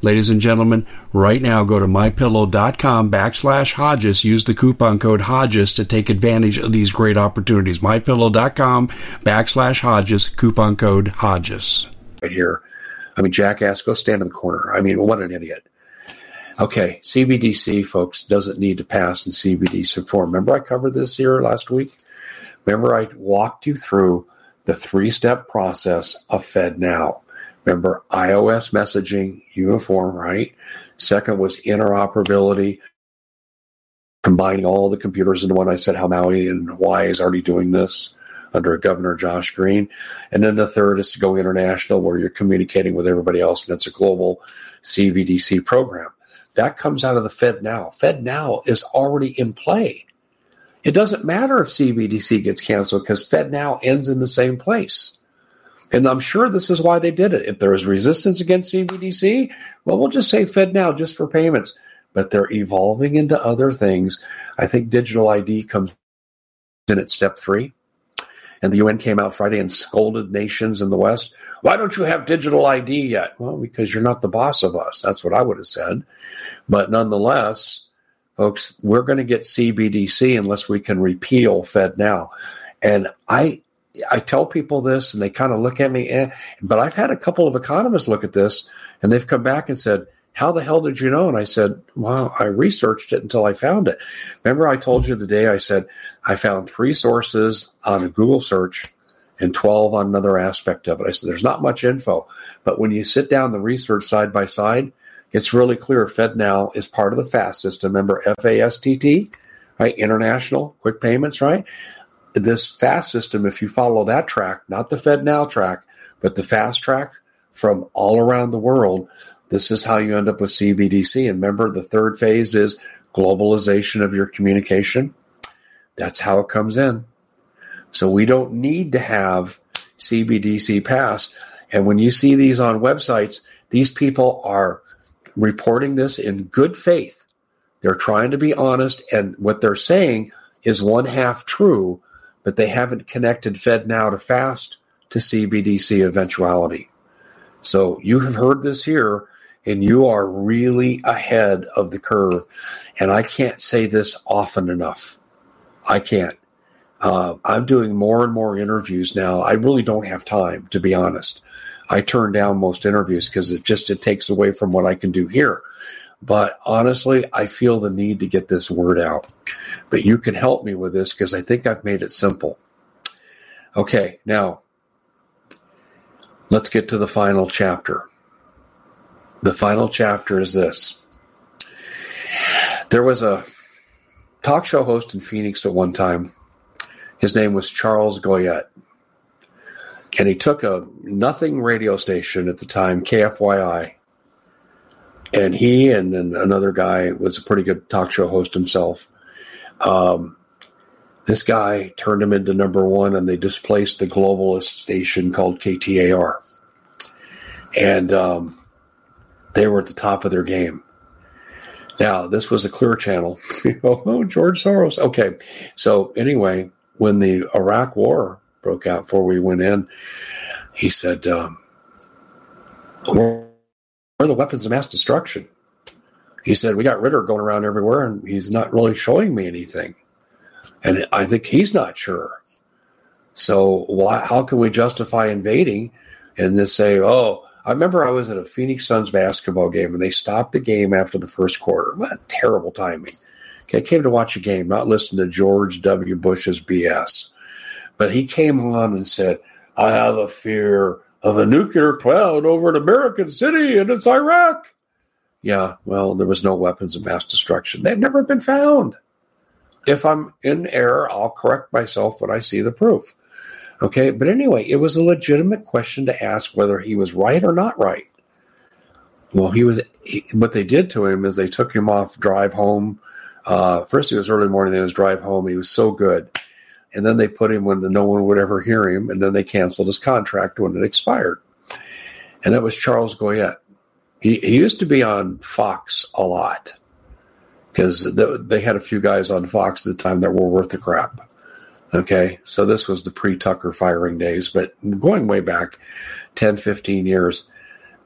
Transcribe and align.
Ladies 0.00 0.30
and 0.30 0.40
gentlemen, 0.40 0.86
right 1.12 1.42
now 1.42 1.64
go 1.64 1.80
to 1.80 1.86
mypillow.com 1.86 3.10
backslash 3.10 3.72
Hodges. 3.72 4.24
Use 4.24 4.44
the 4.44 4.54
coupon 4.54 5.00
code 5.00 5.22
Hodges 5.22 5.72
to 5.72 5.84
take 5.84 6.08
advantage 6.08 6.58
of 6.58 6.72
these 6.72 6.92
great 6.92 7.16
opportunities. 7.16 7.80
Mypillow.com 7.80 8.88
backslash 9.24 9.80
Hodges, 9.80 10.28
coupon 10.28 10.76
code 10.76 11.08
Hodges. 11.08 11.88
Right 12.22 12.30
here. 12.30 12.62
I 13.16 13.22
mean, 13.22 13.32
jackass, 13.32 13.82
go 13.82 13.94
stand 13.94 14.22
in 14.22 14.28
the 14.28 14.34
corner. 14.34 14.72
I 14.72 14.80
mean, 14.80 15.02
what 15.02 15.20
an 15.20 15.32
idiot. 15.32 15.66
Okay, 16.60 17.00
CBDC, 17.02 17.84
folks, 17.84 18.22
doesn't 18.22 18.58
need 18.58 18.78
to 18.78 18.84
pass 18.84 19.26
in 19.26 19.32
CBDC 19.32 20.08
form. 20.08 20.30
Remember 20.30 20.54
I 20.54 20.60
covered 20.60 20.94
this 20.94 21.16
here 21.16 21.40
last 21.40 21.70
week? 21.70 21.96
Remember 22.64 22.94
I 22.94 23.08
walked 23.16 23.66
you 23.66 23.74
through 23.74 24.26
the 24.64 24.74
three 24.74 25.10
step 25.10 25.48
process 25.48 26.16
of 26.28 26.44
FedNow. 26.44 27.20
Remember, 27.68 28.02
ISO 28.10 28.72
messaging, 28.72 29.42
uniform, 29.52 30.16
right? 30.16 30.54
Second 30.96 31.38
was 31.38 31.60
interoperability, 31.60 32.80
combining 34.22 34.64
all 34.64 34.88
the 34.88 34.96
computers 34.96 35.42
into 35.42 35.54
one. 35.54 35.68
I 35.68 35.76
said 35.76 35.94
how 35.94 36.08
Maui 36.08 36.48
and 36.48 36.66
Hawaii 36.66 37.10
is 37.10 37.20
already 37.20 37.42
doing 37.42 37.70
this 37.70 38.14
under 38.54 38.78
Governor 38.78 39.16
Josh 39.16 39.50
Green. 39.50 39.90
And 40.32 40.42
then 40.42 40.56
the 40.56 40.66
third 40.66 40.98
is 40.98 41.12
to 41.12 41.18
go 41.18 41.36
international 41.36 42.00
where 42.00 42.18
you're 42.18 42.30
communicating 42.30 42.94
with 42.94 43.06
everybody 43.06 43.38
else, 43.38 43.68
and 43.68 43.74
it's 43.74 43.86
a 43.86 43.90
global 43.90 44.40
CBDC 44.80 45.62
program. 45.66 46.08
That 46.54 46.78
comes 46.78 47.04
out 47.04 47.18
of 47.18 47.22
the 47.22 47.28
Fed 47.28 47.62
Now. 47.62 47.90
Fed 47.90 48.24
Now 48.24 48.62
is 48.64 48.82
already 48.82 49.38
in 49.38 49.52
play. 49.52 50.06
It 50.84 50.92
doesn't 50.92 51.22
matter 51.22 51.60
if 51.60 51.68
CBDC 51.68 52.42
gets 52.44 52.62
canceled 52.62 53.02
because 53.02 53.28
Fed 53.28 53.52
Now 53.52 53.78
ends 53.82 54.08
in 54.08 54.20
the 54.20 54.26
same 54.26 54.56
place. 54.56 55.17
And 55.92 56.06
I'm 56.06 56.20
sure 56.20 56.48
this 56.48 56.70
is 56.70 56.82
why 56.82 56.98
they 56.98 57.10
did 57.10 57.32
it. 57.32 57.46
If 57.46 57.58
there 57.58 57.74
is 57.74 57.86
resistance 57.86 58.40
against 58.40 58.72
CBDC, 58.72 59.50
well, 59.84 59.98
we'll 59.98 60.08
just 60.08 60.30
say 60.30 60.44
Fed 60.44 60.74
Now 60.74 60.92
just 60.92 61.16
for 61.16 61.26
payments. 61.26 61.78
But 62.12 62.30
they're 62.30 62.50
evolving 62.50 63.16
into 63.16 63.42
other 63.42 63.70
things. 63.70 64.22
I 64.58 64.66
think 64.66 64.90
digital 64.90 65.28
ID 65.28 65.64
comes 65.64 65.94
in 66.88 66.98
at 66.98 67.10
step 67.10 67.38
three. 67.38 67.72
And 68.62 68.72
the 68.72 68.78
UN 68.78 68.98
came 68.98 69.18
out 69.18 69.34
Friday 69.34 69.58
and 69.60 69.70
scolded 69.70 70.32
nations 70.32 70.82
in 70.82 70.90
the 70.90 70.96
West. 70.96 71.32
Why 71.62 71.76
don't 71.76 71.96
you 71.96 72.04
have 72.04 72.26
digital 72.26 72.66
ID 72.66 73.02
yet? 73.02 73.34
Well, 73.38 73.56
because 73.56 73.92
you're 73.92 74.02
not 74.02 74.20
the 74.20 74.28
boss 74.28 74.62
of 74.62 74.74
us. 74.74 75.02
That's 75.02 75.22
what 75.22 75.32
I 75.32 75.42
would 75.42 75.58
have 75.58 75.66
said. 75.66 76.02
But 76.68 76.90
nonetheless, 76.90 77.86
folks, 78.36 78.74
we're 78.82 79.02
going 79.02 79.18
to 79.18 79.24
get 79.24 79.42
CBDC 79.42 80.36
unless 80.38 80.68
we 80.68 80.80
can 80.80 81.00
repeal 81.00 81.62
Fed 81.62 81.98
now. 81.98 82.30
And 82.82 83.08
I, 83.28 83.62
I 84.10 84.20
tell 84.20 84.46
people 84.46 84.80
this 84.80 85.14
and 85.14 85.22
they 85.22 85.30
kind 85.30 85.52
of 85.52 85.60
look 85.60 85.80
at 85.80 85.90
me, 85.90 86.08
eh, 86.08 86.30
but 86.62 86.78
I've 86.78 86.94
had 86.94 87.10
a 87.10 87.16
couple 87.16 87.46
of 87.46 87.56
economists 87.56 88.08
look 88.08 88.24
at 88.24 88.32
this 88.32 88.70
and 89.02 89.10
they've 89.10 89.26
come 89.26 89.42
back 89.42 89.68
and 89.68 89.78
said, 89.78 90.06
how 90.32 90.52
the 90.52 90.62
hell 90.62 90.80
did 90.80 91.00
you 91.00 91.10
know? 91.10 91.28
And 91.28 91.36
I 91.36 91.44
said, 91.44 91.82
well, 91.96 92.32
I 92.38 92.44
researched 92.44 93.12
it 93.12 93.22
until 93.22 93.44
I 93.44 93.54
found 93.54 93.88
it. 93.88 93.98
Remember, 94.44 94.68
I 94.68 94.76
told 94.76 95.06
you 95.06 95.16
the 95.16 95.26
day 95.26 95.48
I 95.48 95.56
said 95.56 95.86
I 96.24 96.36
found 96.36 96.70
three 96.70 96.94
sources 96.94 97.72
on 97.82 98.04
a 98.04 98.08
Google 98.08 98.40
search 98.40 98.84
and 99.40 99.52
12 99.52 99.94
on 99.94 100.06
another 100.06 100.38
aspect 100.38 100.86
of 100.86 101.00
it. 101.00 101.06
I 101.08 101.10
said, 101.10 101.28
there's 101.28 101.44
not 101.44 101.62
much 101.62 101.82
info, 101.82 102.28
but 102.62 102.78
when 102.78 102.92
you 102.92 103.02
sit 103.02 103.28
down 103.28 103.50
the 103.50 103.58
research 103.58 104.04
side 104.04 104.32
by 104.32 104.46
side, 104.46 104.92
it's 105.32 105.52
really 105.52 105.76
clear 105.76 106.06
FedNow 106.06 106.74
is 106.76 106.86
part 106.86 107.12
of 107.12 107.18
the 107.18 107.24
FAST 107.24 107.60
system. 107.60 107.92
Remember 107.92 108.22
FAST, 108.40 108.86
right? 109.78 109.98
International 109.98 110.76
quick 110.80 111.00
payments, 111.00 111.40
right? 111.40 111.64
This 112.34 112.70
FAST 112.70 113.10
system, 113.10 113.46
if 113.46 113.62
you 113.62 113.68
follow 113.68 114.04
that 114.04 114.28
track, 114.28 114.62
not 114.68 114.90
the 114.90 114.96
FedNow 114.96 115.48
track, 115.50 115.84
but 116.20 116.34
the 116.34 116.42
fast 116.42 116.82
track 116.82 117.12
from 117.52 117.88
all 117.94 118.20
around 118.20 118.50
the 118.50 118.58
world, 118.58 119.08
this 119.48 119.70
is 119.70 119.84
how 119.84 119.96
you 119.98 120.16
end 120.16 120.28
up 120.28 120.40
with 120.40 120.50
CBDC. 120.50 121.28
And 121.28 121.40
remember, 121.40 121.72
the 121.72 121.82
third 121.82 122.18
phase 122.18 122.54
is 122.54 122.78
globalization 123.14 124.02
of 124.02 124.14
your 124.14 124.26
communication. 124.26 125.14
That's 125.96 126.20
how 126.20 126.40
it 126.40 126.48
comes 126.48 126.78
in. 126.78 127.04
So 127.90 128.10
we 128.10 128.26
don't 128.26 128.54
need 128.54 128.92
to 128.92 128.98
have 128.98 129.58
CBDC 129.98 130.84
pass. 130.84 131.34
And 131.72 131.86
when 131.86 131.98
you 131.98 132.10
see 132.10 132.34
these 132.34 132.60
on 132.60 132.80
websites, 132.80 133.40
these 133.70 133.90
people 133.90 134.40
are 134.44 134.82
reporting 135.36 135.96
this 135.96 136.18
in 136.18 136.44
good 136.44 136.76
faith. 136.76 137.24
They're 137.80 137.94
trying 137.94 138.32
to 138.32 138.38
be 138.38 138.54
honest, 138.54 139.02
and 139.12 139.36
what 139.38 139.60
they're 139.60 139.76
saying 139.76 140.32
is 140.62 140.82
one 140.82 141.04
half 141.04 141.44
true, 141.44 142.02
but 142.48 142.56
they 142.56 142.68
haven't 142.68 143.06
connected 143.06 143.60
Fed 143.60 143.86
now 143.86 144.08
to 144.08 144.18
fast 144.18 144.78
to 145.10 145.18
CBDC 145.18 146.02
eventuality. 146.02 146.88
So 147.60 148.00
you 148.02 148.20
have 148.20 148.36
heard 148.36 148.62
this 148.62 148.82
here, 148.82 149.26
and 149.66 149.84
you 149.84 150.06
are 150.06 150.26
really 150.26 151.02
ahead 151.04 151.66
of 151.76 151.90
the 151.90 151.98
curve. 151.98 152.44
And 152.98 153.10
I 153.10 153.22
can't 153.22 153.60
say 153.60 153.84
this 153.84 154.16
often 154.26 154.70
enough. 154.70 155.18
I 155.86 156.00
can't. 156.00 156.38
Uh, 157.02 157.34
I'm 157.44 157.66
doing 157.66 157.94
more 157.94 158.24
and 158.24 158.32
more 158.32 158.56
interviews 158.56 159.14
now. 159.14 159.42
I 159.42 159.52
really 159.52 159.82
don't 159.82 160.06
have 160.06 160.24
time, 160.24 160.68
to 160.70 160.80
be 160.80 160.94
honest. 160.94 161.42
I 161.90 162.00
turn 162.00 162.32
down 162.32 162.56
most 162.56 162.86
interviews 162.86 163.28
because 163.28 163.50
it 163.50 163.62
just 163.62 163.90
it 163.90 164.00
takes 164.00 164.30
away 164.30 164.52
from 164.52 164.72
what 164.72 164.86
I 164.86 164.94
can 164.94 165.12
do 165.12 165.26
here. 165.26 165.60
But 166.22 166.58
honestly, 166.64 167.26
I 167.30 167.46
feel 167.46 167.78
the 167.78 167.90
need 167.90 168.20
to 168.20 168.26
get 168.26 168.48
this 168.48 168.70
word 168.70 168.98
out. 168.98 169.26
But 169.90 170.04
you 170.04 170.18
can 170.18 170.34
help 170.34 170.64
me 170.64 170.74
with 170.74 170.92
this 170.92 171.12
because 171.12 171.34
I 171.34 171.42
think 171.42 171.66
I've 171.66 171.84
made 171.84 172.02
it 172.02 172.10
simple. 172.10 172.58
Okay, 173.76 174.18
now 174.24 174.60
let's 176.50 176.68
get 176.68 176.88
to 176.88 176.98
the 176.98 177.08
final 177.08 177.48
chapter. 177.48 178.04
The 179.42 179.54
final 179.54 179.88
chapter 179.88 180.40
is 180.40 180.52
this. 180.52 181.00
There 182.90 183.02
was 183.02 183.22
a 183.22 183.44
talk 184.42 184.66
show 184.66 184.84
host 184.84 185.14
in 185.14 185.20
Phoenix 185.20 185.64
at 185.64 185.72
one 185.72 185.92
time. 185.92 186.32
His 187.18 187.34
name 187.34 187.52
was 187.52 187.70
Charles 187.70 188.20
Goyette 188.20 188.68
and 190.18 190.26
he 190.26 190.34
took 190.34 190.62
a 190.62 190.86
nothing 191.02 191.60
radio 191.60 191.96
station 191.96 192.48
at 192.48 192.58
the 192.58 192.66
time, 192.66 193.02
KFYI, 193.02 193.94
and 195.32 195.54
he 195.54 195.90
and, 195.92 196.14
and 196.14 196.36
another 196.36 196.72
guy 196.72 197.12
was 197.12 197.38
a 197.38 197.42
pretty 197.42 197.62
good 197.62 197.88
talk 197.88 198.10
show 198.10 198.28
host 198.28 198.54
himself. 198.54 199.08
Um, 199.80 200.36
this 201.26 201.42
guy 201.42 201.92
turned 201.96 202.22
him 202.22 202.32
into 202.32 202.54
number 202.54 202.84
one, 202.84 203.14
and 203.14 203.28
they 203.28 203.36
displaced 203.36 203.98
the 203.98 204.06
globalist 204.06 204.78
station 204.78 205.32
called 205.32 205.60
KTAR, 205.60 206.36
and 207.78 208.12
um, 208.12 208.58
they 209.54 209.66
were 209.66 209.80
at 209.80 209.86
the 209.86 209.94
top 209.94 210.24
of 210.24 210.30
their 210.30 210.42
game. 210.42 210.82
Now, 212.00 212.28
this 212.28 212.50
was 212.50 212.64
a 212.64 212.70
clear 212.70 212.94
channel. 212.94 213.38
oh, 213.84 214.24
George 214.24 214.62
Soros. 214.62 214.98
Okay. 214.98 215.36
So, 215.74 216.12
anyway, 216.16 216.70
when 216.96 217.18
the 217.18 217.44
Iraq 217.54 217.96
War 217.96 218.40
broke 218.62 218.86
out 218.86 219.04
before 219.04 219.24
we 219.24 219.40
went 219.40 219.62
in. 219.62 219.88
He 220.74 220.90
said, 220.90 221.26
um, 221.26 221.58
"Where 223.06 223.48
are 224.20 224.26
the 224.26 224.34
weapons 224.34 224.66
of 224.66 224.70
mass 224.70 224.86
destruction?" 224.86 225.48
He 226.48 226.54
said, 226.54 226.76
"We 226.76 226.84
got 226.84 227.02
Ritter 227.02 227.22
going 227.22 227.40
around 227.40 227.66
everywhere, 227.66 228.06
and 228.06 228.26
he's 228.26 228.50
not 228.50 228.72
really 228.72 228.94
showing 228.94 229.34
me 229.34 229.46
anything." 229.46 229.94
And 230.82 231.06
I 231.12 231.26
think 231.26 231.44
he's 231.44 231.74
not 231.74 231.98
sure. 231.98 232.42
So 233.34 233.84
why? 233.88 234.24
How 234.24 234.42
can 234.44 234.56
we 234.56 234.70
justify 234.70 235.26
invading 235.26 235.90
and 236.38 236.56
just 236.56 236.74
say, 236.74 237.00
"Oh"? 237.00 237.44
I 237.66 237.72
remember 237.72 238.02
I 238.02 238.12
was 238.12 238.30
at 238.30 238.38
a 238.38 238.46
Phoenix 238.46 238.86
Suns 238.86 239.10
basketball 239.10 239.68
game 239.68 239.92
and 239.92 240.00
they 240.00 240.08
stopped 240.08 240.52
the 240.52 240.60
game 240.60 240.94
after 240.94 241.18
the 241.18 241.28
first 241.28 241.60
quarter. 241.60 241.92
What 241.96 242.26
terrible 242.26 242.70
timing. 242.70 243.12
Okay, 243.64 243.78
I 243.78 243.82
came 243.82 244.02
to 244.04 244.10
watch 244.10 244.36
a 244.36 244.40
game, 244.40 244.68
not 244.68 244.86
listen 244.86 245.18
to 245.18 245.26
George 245.26 245.82
W. 245.82 246.16
Bush's 246.16 246.62
BS. 246.62 247.28
But 247.98 248.10
he 248.10 248.26
came 248.26 248.58
on 248.74 248.94
and 248.94 249.06
said, 249.06 249.40
I 249.76 249.92
have 249.92 250.16
a 250.16 250.28
fear 250.28 251.00
of 251.22 251.36
a 251.36 251.44
nuclear 251.44 251.98
cloud 251.98 252.46
over 252.46 252.70
an 252.70 252.76
American 252.76 253.28
city 253.28 253.76
and 253.76 253.90
it's 253.90 254.06
Iraq. 254.06 254.72
Yeah, 255.42 255.76
well, 255.84 256.14
there 256.14 256.26
was 256.26 256.44
no 256.44 256.54
weapons 256.54 256.96
of 256.96 257.04
mass 257.04 257.24
destruction. 257.24 257.82
They've 257.82 257.98
never 257.98 258.22
been 258.22 258.40
found. 258.40 258.96
If 259.86 260.04
I'm 260.04 260.34
in 260.42 260.66
error, 260.66 261.10
I'll 261.10 261.30
correct 261.30 261.72
myself 261.72 262.20
when 262.20 262.30
I 262.30 262.40
see 262.40 262.60
the 262.60 262.72
proof. 262.72 263.14
Okay, 263.80 264.10
but 264.10 264.28
anyway, 264.28 264.64
it 264.68 264.76
was 264.76 264.96
a 264.96 265.04
legitimate 265.04 265.64
question 265.64 266.06
to 266.06 266.24
ask 266.24 266.56
whether 266.56 266.78
he 266.80 266.96
was 266.96 267.14
right 267.14 267.42
or 267.44 267.52
not 267.52 267.78
right. 267.78 268.06
Well, 269.32 269.50
he 269.50 269.62
was. 269.62 269.80
He, 270.02 270.24
what 270.32 270.52
they 270.52 270.64
did 270.64 270.90
to 270.90 271.06
him 271.06 271.24
is 271.24 271.36
they 271.36 271.48
took 271.48 271.72
him 271.72 271.88
off 271.88 272.18
drive 272.18 272.52
home. 272.52 272.98
Uh, 273.46 273.84
first, 273.84 274.10
it 274.10 274.16
was 274.16 274.28
early 274.28 274.48
morning. 274.48 274.72
Then 274.72 274.80
it 274.80 274.84
was 274.84 274.92
drive 274.92 275.22
home. 275.22 275.46
He 275.46 275.56
was 275.56 275.70
so 275.70 275.92
good 275.92 276.30
and 276.94 277.04
then 277.04 277.16
they 277.16 277.28
put 277.28 277.52
him 277.52 277.64
when 277.64 277.80
no 277.80 278.04
one 278.04 278.24
would 278.24 278.38
ever 278.38 278.60
hear 278.60 278.88
him, 278.88 279.10
and 279.10 279.22
then 279.22 279.32
they 279.32 279.44
canceled 279.44 279.88
his 279.88 279.98
contract 279.98 280.58
when 280.58 280.76
it 280.76 280.82
expired. 280.82 281.40
And 282.44 282.54
that 282.54 282.62
was 282.62 282.76
Charles 282.76 283.14
Goyette. 283.14 283.56
He, 284.20 284.38
he 284.38 284.56
used 284.56 284.80
to 284.80 284.86
be 284.86 285.02
on 285.02 285.38
Fox 285.38 286.06
a 286.14 286.22
lot 286.22 286.72
because 287.72 288.02
they 288.12 288.60
had 288.60 288.76
a 288.76 288.80
few 288.80 289.00
guys 289.00 289.30
on 289.30 289.46
Fox 289.46 289.86
at 289.86 289.96
the 289.96 290.02
time 290.02 290.20
that 290.20 290.32
were 290.32 290.48
worth 290.48 290.70
the 290.70 290.78
crap. 290.78 291.20
Okay, 291.94 292.38
so 292.44 292.66
this 292.66 292.88
was 292.88 293.02
the 293.02 293.10
pre 293.10 293.36
Tucker 293.36 293.72
firing 293.72 294.18
days, 294.18 294.50
but 294.50 294.72
going 294.98 295.26
way 295.26 295.40
back 295.40 295.78
10, 296.34 296.58
15 296.58 297.06
years, 297.06 297.48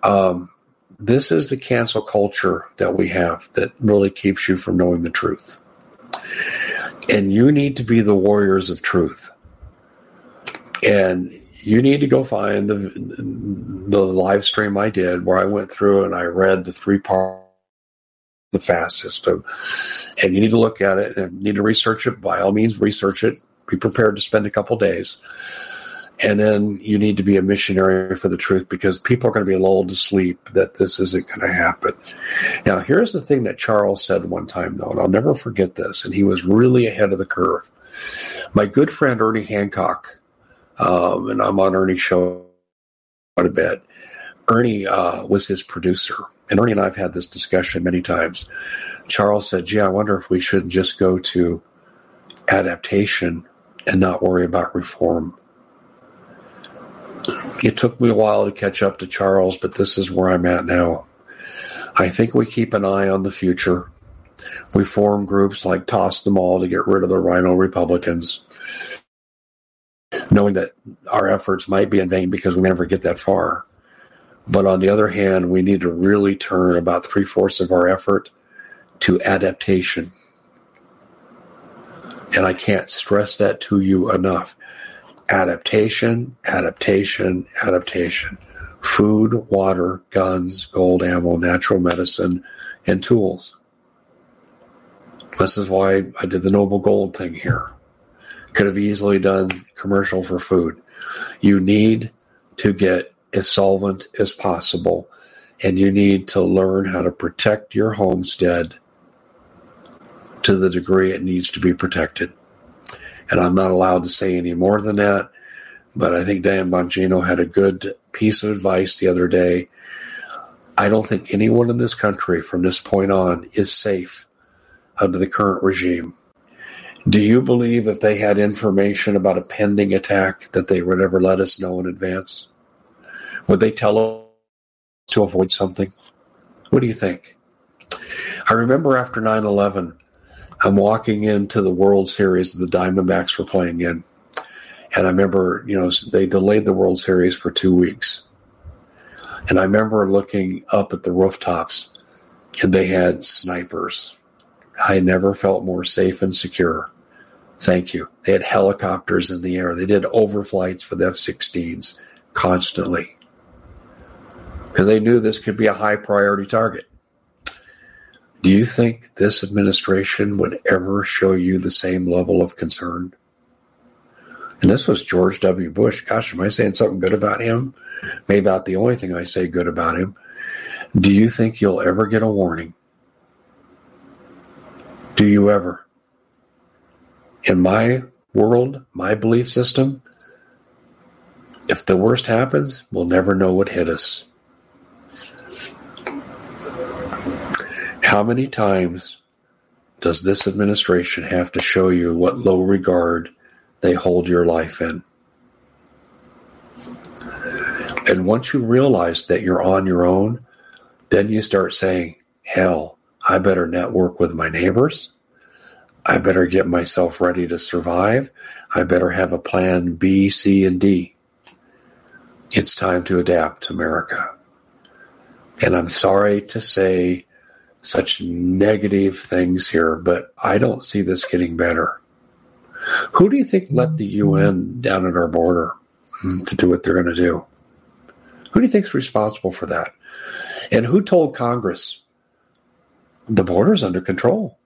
um, 0.03 0.51
this 0.99 1.33
is 1.33 1.49
the 1.49 1.57
cancel 1.57 2.03
culture 2.03 2.67
that 2.77 2.97
we 2.97 3.09
have 3.09 3.49
that 3.55 3.73
really 3.81 4.11
keeps 4.11 4.49
you 4.49 4.57
from 4.57 4.77
knowing 4.77 5.03
the 5.03 5.11
truth. 5.11 5.61
And 7.09 7.33
you 7.33 7.51
need 7.51 7.77
to 7.79 7.83
be 7.83 8.03
the 8.03 8.15
warriors 8.15 8.71
of 8.71 8.83
truth. 8.83 9.31
And 10.87 11.42
you 11.63 11.81
need 11.81 12.01
to 12.01 12.07
go 12.07 12.25
find 12.25 12.69
the 12.69 12.77
the 13.89 14.05
live 14.05 14.45
stream 14.45 14.77
I 14.77 14.91
did 14.91 15.25
where 15.25 15.39
I 15.39 15.45
went 15.45 15.71
through 15.71 16.05
and 16.05 16.15
I 16.15 16.23
read 16.23 16.65
the 16.65 16.73
three 16.73 16.99
part 16.99 17.43
the 18.53 18.61
fast 18.61 18.99
system. 18.99 19.45
And 20.23 20.35
you 20.35 20.41
need 20.41 20.51
to 20.51 20.59
look 20.59 20.81
at 20.81 20.99
it 20.99 21.17
and 21.17 21.43
need 21.43 21.57
to 21.57 21.63
research 21.63 22.07
it. 22.07 22.21
By 22.21 22.41
all 22.41 22.53
means, 22.53 22.81
research 22.81 23.25
it. 23.25 23.41
Be 23.67 23.77
prepared 23.77 24.17
to 24.17 24.23
spend 24.23 24.47
a 24.47 24.51
couple 24.51 24.77
days. 24.77 25.17
And 26.23 26.39
then 26.39 26.79
you 26.83 26.99
need 26.99 27.17
to 27.17 27.23
be 27.23 27.37
a 27.37 27.43
missionary 27.43 28.15
for 28.17 28.29
the 28.29 28.37
truth 28.37 28.69
because 28.69 28.99
people 28.99 29.29
are 29.29 29.33
going 29.33 29.45
to 29.45 29.51
be 29.51 29.59
lulled 29.59 29.89
to 29.89 29.97
sleep 29.97 30.51
that 30.53 30.75
this 30.75 31.01
isn't 31.01 31.27
going 31.27 31.41
to 31.41 31.53
happen. 31.53 31.95
Now, 32.65 32.79
here's 32.79 33.13
the 33.13 33.21
thing 33.21 33.43
that 33.45 33.59
Charles 33.59 34.05
said 34.05 34.27
one 34.27 34.47
time, 34.47 34.77
though, 34.77 34.91
and 34.91 35.01
I'll 35.01 35.09
never 35.09 35.35
forget 35.35 35.75
this, 35.75 36.05
and 36.05 36.15
he 36.15 36.23
was 36.23 36.45
really 36.45 36.87
ahead 36.87 37.13
of 37.13 37.19
the 37.19 37.27
curve. 37.27 37.69
My 38.55 38.67
good 38.67 38.91
friend 38.91 39.21
Ernie 39.21 39.43
Hancock, 39.43 40.21
um, 40.79 41.31
and 41.31 41.43
I'm 41.43 41.61
on 41.61 41.75
Ernie's 41.75 42.01
show 42.01 42.47
quite 43.37 43.47
a 43.47 43.51
bit. 43.51 43.83
Ernie 44.49 44.87
uh, 44.87 45.25
was 45.27 45.47
his 45.47 45.63
producer, 45.63 46.17
and 46.51 46.59
Ernie 46.59 46.73
and 46.73 46.81
I 46.81 46.85
have 46.85 46.97
had 46.97 47.15
this 47.15 47.27
discussion 47.27 47.85
many 47.85 48.03
times. 48.03 48.47
Charles 49.09 49.49
said, 49.49 49.67
"Gee, 49.67 49.81
I 49.81 49.89
wonder 49.89 50.19
if 50.19 50.31
we 50.31 50.41
shouldn't 50.41 50.73
just 50.73 50.99
go 50.99 51.19
to 51.19 51.63
adaptation 52.49 53.47
and 53.87 54.01
not 54.01 54.23
worry 54.23 54.45
about 54.45 54.75
reform." 54.75 55.37
It 57.63 57.77
took 57.77 58.01
me 58.01 58.09
a 58.09 58.15
while 58.15 58.45
to 58.45 58.53
catch 58.53 58.83
up 58.83 58.99
to 58.99 59.07
Charles, 59.07 59.57
but 59.57 59.75
this 59.77 59.97
is 59.97 60.11
where 60.11 60.31
I'm 60.31 60.47
at 60.47 60.65
now. 60.65 61.07
I 61.97 62.09
think 62.09 62.35
we 62.35 62.47
keep 62.47 62.75
an 62.75 62.85
eye 62.85 63.09
on 63.09 63.23
the 63.23 63.31
future. 63.31 63.91
We 64.75 64.85
form 64.85 65.27
groups 65.27 65.65
like 65.65 65.87
Toss 65.87 66.23
Them 66.23 66.39
All 66.39 66.61
to 66.61 66.69
get 66.69 66.87
rid 66.87 67.05
of 67.05 67.11
the 67.11 67.19
RINO 67.19 67.55
Republicans, 67.55 68.47
knowing 70.31 70.55
that 70.55 70.73
our 71.11 71.29
efforts 71.29 71.69
might 71.69 71.91
be 71.91 72.01
in 72.01 72.09
vain 72.09 72.31
because 72.31 72.57
we 72.57 72.63
never 72.63 72.85
get 72.85 73.03
that 73.03 73.19
far. 73.19 73.65
But 74.47 74.67
on 74.67 74.81
the 74.81 74.89
other 74.89 75.09
hand, 75.09 75.51
we 75.51 75.63
need 75.63 75.83
to 75.83 75.93
really 75.93 76.37
turn 76.37 76.77
about 76.77 77.07
three 77.07 77.25
fourths 77.25 77.61
of 77.61 77.71
our 77.71 77.89
effort 77.89 78.31
to 79.01 79.21
adaptation. 79.23 80.13
And 82.37 82.47
I 82.47 82.55
can't 82.55 82.89
stress 82.89 83.37
that 83.39 83.61
to 83.63 83.81
you 83.81 84.11
enough. 84.11 84.57
Adaptation, 85.29 86.37
adaptation, 86.45 87.47
adaptation. 87.63 88.39
Food, 88.81 89.47
water, 89.49 90.03
guns, 90.11 90.67
gold, 90.67 91.03
ammo, 91.03 91.37
natural 91.37 91.79
medicine, 91.79 92.45
and 92.87 93.03
tools. 93.03 93.57
This 95.39 95.57
is 95.57 95.69
why 95.69 96.05
I 96.21 96.27
did 96.27 96.43
the 96.43 96.51
Noble 96.51 96.79
Gold 96.79 97.17
thing 97.17 97.35
here. 97.35 97.73
Could 98.55 98.67
have 98.67 98.79
easily 98.79 99.19
done 99.19 99.65
commercial 99.75 100.23
for 100.23 100.39
food. 100.39 100.81
You 101.41 101.61
need 101.61 102.11
to 102.57 102.73
get 102.73 103.13
as 103.33 103.51
solvent 103.51 104.09
as 104.19 104.31
possible, 104.33 105.09
and 105.63 105.79
you 105.79 105.91
need 105.91 106.29
to 106.29 106.43
learn 106.43 106.87
how 106.87 107.03
to 107.03 107.11
protect 107.11 107.75
your 107.75 107.93
homestead 107.93 108.77
to 110.43 110.57
the 110.57 110.71
degree 110.71 111.13
it 111.13 111.23
needs 111.23 111.51
to 111.53 111.61
be 111.61 111.73
protected. 111.73 112.33
And 113.31 113.41
I'm 113.41 113.55
not 113.55 113.71
allowed 113.71 114.03
to 114.03 114.09
say 114.09 114.37
any 114.37 114.55
more 114.55 114.81
than 114.81 114.97
that, 114.97 115.31
but 115.97 116.15
I 116.15 116.25
think 116.25 116.43
Dan 116.43 116.71
Bongino 116.71 117.27
had 117.27 117.41
a 117.41 117.47
good 117.47 117.95
piece 118.13 118.43
of 118.43 118.51
advice 118.51 118.99
the 118.99 119.09
other 119.09 119.29
day. 119.29 119.69
I 120.77 120.89
don't 120.89 121.07
think 121.07 121.33
anyone 121.33 121.71
in 121.71 121.79
this 121.79 121.95
country 121.95 122.43
from 122.43 122.63
this 122.63 122.81
point 122.81 123.13
on 123.13 123.49
is 123.53 123.73
safe 123.73 124.27
under 124.99 125.19
the 125.19 125.27
current 125.27 125.63
regime. 125.63 126.15
Do 127.09 127.21
you 127.21 127.43
believe 127.43 127.89
if 127.89 128.01
they 128.01 128.17
had 128.17 128.39
information 128.39 129.17
about 129.17 129.39
a 129.39 129.43
pending 129.43 129.93
attack 129.93 130.53
that 130.53 130.69
they 130.69 130.83
would 130.83 131.01
ever 131.01 131.21
let 131.21 131.41
us 131.41 131.59
know 131.59 131.81
in 131.81 131.87
advance? 131.87 132.47
Would 133.49 133.59
they 133.59 133.73
tell 133.73 133.99
us 133.99 134.29
to 135.09 135.25
avoid 135.25 135.51
something? 135.51 135.93
What 136.71 136.81
do 136.81 136.87
you 136.87 136.95
think? 136.95 137.37
I 138.49 138.55
remember 138.55 138.97
after 138.97 139.21
9 139.21 139.45
11, 139.45 139.99
I'm 140.65 140.77
walking 140.77 141.25
into 141.25 141.61
the 141.61 141.75
World 141.75 142.09
Series 142.09 142.53
that 142.53 142.65
the 142.65 142.79
Diamondbacks 142.79 143.37
were 143.37 143.45
playing 143.45 143.81
in. 143.81 144.05
And 144.95 145.07
I 145.07 145.11
remember, 145.11 145.65
you 145.67 145.79
know, 145.79 145.91
they 146.13 146.27
delayed 146.27 146.67
the 146.67 146.73
World 146.73 147.01
Series 147.01 147.37
for 147.37 147.51
two 147.51 147.75
weeks. 147.75 148.25
And 149.49 149.59
I 149.59 149.65
remember 149.65 150.09
looking 150.09 150.65
up 150.71 150.93
at 150.93 151.03
the 151.03 151.13
rooftops 151.13 151.91
and 152.63 152.73
they 152.73 152.87
had 152.87 153.25
snipers. 153.25 154.17
I 154.89 155.01
never 155.01 155.35
felt 155.35 155.65
more 155.65 155.85
safe 155.85 156.23
and 156.23 156.35
secure. 156.35 156.91
Thank 157.61 157.95
you. 157.95 158.09
They 158.25 158.33
had 158.33 158.43
helicopters 158.43 159.31
in 159.31 159.43
the 159.43 159.57
air. 159.57 159.75
They 159.75 159.87
did 159.87 160.03
overflights 160.05 160.91
with 160.91 161.01
F 161.01 161.15
16s 161.15 162.01
constantly 162.33 163.15
because 164.73 164.87
they 164.87 164.99
knew 164.99 165.21
this 165.21 165.39
could 165.39 165.57
be 165.57 165.67
a 165.67 165.75
high 165.75 165.97
priority 165.97 166.47
target. 166.47 166.87
Do 168.41 168.51
you 168.51 168.65
think 168.65 169.15
this 169.15 169.45
administration 169.45 170.37
would 170.39 170.59
ever 170.69 171.05
show 171.05 171.33
you 171.33 171.59
the 171.59 171.71
same 171.71 172.11
level 172.11 172.43
of 172.43 172.57
concern? 172.57 173.15
And 174.61 174.71
this 174.71 174.89
was 174.89 175.05
George 175.05 175.39
W. 175.41 175.71
Bush. 175.71 176.03
Gosh, 176.03 176.35
am 176.35 176.41
I 176.41 176.49
saying 176.49 176.75
something 176.75 176.99
good 176.99 177.13
about 177.13 177.41
him? 177.41 177.75
Maybe 178.27 178.41
about 178.41 178.65
the 178.65 178.77
only 178.77 178.97
thing 178.97 179.15
I 179.15 179.23
say 179.25 179.47
good 179.47 179.69
about 179.69 179.97
him. 179.97 180.17
Do 180.97 181.13
you 181.13 181.29
think 181.29 181.61
you'll 181.61 181.81
ever 181.81 182.07
get 182.07 182.23
a 182.23 182.27
warning? 182.27 182.75
Do 185.23 185.29
you 185.29 185.53
ever? 185.53 185.87
In 187.45 187.61
my 187.61 188.03
world, 188.35 188.85
my 188.93 189.15
belief 189.15 189.49
system, 189.49 190.03
if 191.69 191.87
the 191.87 191.97
worst 191.97 192.27
happens, 192.27 192.83
we'll 192.91 193.05
never 193.05 193.33
know 193.37 193.53
what 193.53 193.69
hit 193.69 193.89
us. 193.89 194.25
How 198.03 198.25
many 198.25 198.49
times 198.49 199.19
does 200.01 200.25
this 200.25 200.49
administration 200.49 201.23
have 201.23 201.53
to 201.53 201.63
show 201.63 201.91
you 201.91 202.17
what 202.17 202.39
low 202.39 202.61
regard 202.61 203.29
they 203.81 203.93
hold 203.93 204.27
your 204.27 204.45
life 204.45 204.81
in? 204.81 205.05
And 208.11 208.27
once 208.27 208.53
you 208.53 208.59
realize 208.59 209.27
that 209.27 209.43
you're 209.43 209.63
on 209.63 209.87
your 209.87 210.05
own, 210.05 210.45
then 211.11 211.29
you 211.29 211.43
start 211.43 211.75
saying, 211.75 212.17
hell, 212.43 212.99
I 213.33 213.39
better 213.39 213.67
network 213.67 214.21
with 214.21 214.35
my 214.35 214.51
neighbors. 214.51 215.11
I 216.05 216.19
better 216.19 216.45
get 216.45 216.67
myself 216.67 217.19
ready 217.19 217.49
to 217.49 217.57
survive. 217.57 218.29
I 218.75 218.83
better 218.83 219.09
have 219.09 219.33
a 219.33 219.39
plan 219.39 219.95
B, 219.95 220.29
C, 220.29 220.67
and 220.67 220.79
D. 220.79 221.15
It's 222.51 222.75
time 222.75 223.05
to 223.05 223.19
adapt, 223.19 223.71
America. 223.71 224.35
And 225.65 225.75
I'm 225.75 225.89
sorry 225.89 226.43
to 226.43 226.61
say 226.61 227.25
such 227.81 228.21
negative 228.21 229.19
things 229.19 229.67
here, 229.67 229.97
but 229.97 230.35
I 230.45 230.59
don't 230.59 230.85
see 230.85 231.01
this 231.01 231.25
getting 231.25 231.57
better. 231.57 232.03
Who 233.13 233.31
do 233.31 233.39
you 233.39 233.45
think 233.45 233.69
let 233.71 233.97
the 233.97 234.09
UN 234.09 234.83
down 234.83 235.07
at 235.07 235.17
our 235.17 235.29
border 235.29 235.73
hmm, 236.21 236.43
to 236.43 236.55
do 236.55 236.69
what 236.69 236.83
they're 236.83 237.03
going 237.03 237.07
to 237.07 237.15
do? 237.15 237.47
Who 238.51 238.61
do 238.61 238.67
you 238.67 238.71
think 238.71 238.85
is 238.85 238.93
responsible 238.93 239.53
for 239.53 239.65
that? 239.65 239.95
And 240.71 240.85
who 240.85 241.01
told 241.01 241.35
Congress 241.35 242.02
the 243.29 243.45
border's 243.45 243.85
under 243.85 244.01
control? 244.01 244.59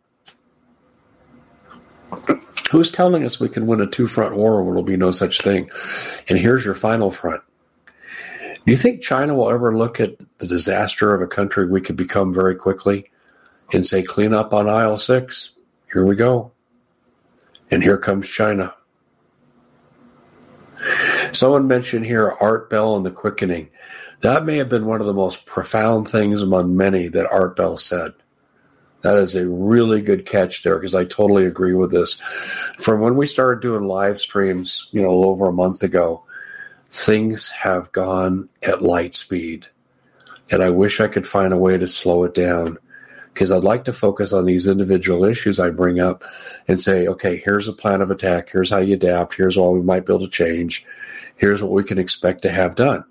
Who's 2.71 2.91
telling 2.91 3.25
us 3.25 3.39
we 3.39 3.49
can 3.49 3.67
win 3.67 3.81
a 3.81 3.87
two 3.87 4.07
front 4.07 4.37
war 4.37 4.63
where 4.63 4.73
there'll 4.73 4.83
be 4.83 4.97
no 4.97 5.13
such 5.13 5.41
thing? 5.41 5.71
And 6.29 6.39
here's 6.39 6.65
your 6.65 6.75
final 6.75 7.11
front. 7.11 7.43
Do 7.87 8.73
you 8.73 8.77
think 8.77 9.01
China 9.01 9.35
will 9.37 9.51
ever 9.51 9.77
look 9.77 10.01
at 10.01 10.19
the 10.39 10.49
disaster 10.49 11.15
of 11.15 11.23
a 11.23 11.29
country 11.29 11.67
we 11.67 11.81
could 11.81 11.95
become 11.95 12.35
very 12.35 12.57
quickly 12.57 13.11
and 13.73 13.87
say, 13.87 14.03
clean 14.03 14.35
up 14.35 14.53
on 14.53 14.69
aisle 14.69 14.97
six? 14.97 15.53
Here 15.93 16.05
we 16.05 16.17
go. 16.17 16.53
And 17.71 17.83
here 17.83 17.99
comes 17.99 18.29
China. 18.29 18.75
Someone 21.33 21.69
mentioned 21.69 22.07
here 22.07 22.35
Art 22.41 22.69
Bell 22.69 22.97
and 22.97 23.07
the 23.07 23.11
quickening. 23.11 23.71
That 24.23 24.45
may 24.45 24.57
have 24.57 24.69
been 24.69 24.87
one 24.87 25.01
of 25.01 25.07
the 25.07 25.13
most 25.13 25.47
profound 25.47 26.09
things 26.09 26.43
among 26.43 26.77
many 26.77 27.09
that 27.09 27.31
Art 27.31 27.55
Bell 27.55 27.77
said. 27.77 28.13
That 29.07 29.19
is 29.19 29.37
a 29.37 29.49
really 29.49 30.01
good 30.01 30.27
catch 30.27 30.65
there 30.65 30.77
because 30.77 30.97
I 30.97 31.05
totally 31.05 31.47
agree 31.47 31.75
with 31.75 31.93
this. 31.93 32.17
From 32.77 33.01
when 33.01 33.15
we 33.15 33.27
started 33.27 33.63
doing 33.63 33.85
live 33.85 34.19
streams, 34.19 34.89
you 34.91 35.01
know, 35.01 35.27
over 35.27 35.47
a 35.47 35.53
month 35.53 35.85
ago, 35.85 36.25
things 36.91 37.49
have 37.51 37.93
gone 37.93 38.49
at 38.65 38.83
light 38.83 39.15
speed. 39.15 39.69
And 40.51 40.61
I 40.61 40.71
wish 40.71 41.01
I 41.01 41.07
could 41.07 41.25
find 41.25 41.53
a 41.53 41.57
way 41.57 41.79
to 41.79 41.87
slow 41.87 42.25
it 42.25 42.35
down 42.35 42.79
because 43.33 43.53
I'd 43.53 43.63
like 43.63 43.85
to 43.85 43.93
focus 43.93 44.33
on 44.33 44.45
these 44.45 44.67
individual 44.67 45.25
issues 45.25 45.61
I 45.61 45.71
bring 45.71 46.01
up 46.01 46.25
and 46.67 46.81
say, 46.81 47.07
okay, 47.07 47.37
here's 47.37 47.69
a 47.69 47.73
plan 47.73 48.01
of 48.01 48.11
attack. 48.11 48.51
Here's 48.51 48.71
how 48.71 48.79
you 48.79 48.95
adapt. 48.95 49.35
Here's 49.35 49.57
what 49.57 49.73
we 49.73 49.83
might 49.83 50.05
be 50.05 50.15
able 50.15 50.27
to 50.27 50.29
change. 50.29 50.85
Here's 51.37 51.63
what 51.63 51.71
we 51.71 51.85
can 51.85 51.99
expect 51.99 52.43
to 52.43 52.51
have 52.51 52.75
done. 52.75 53.05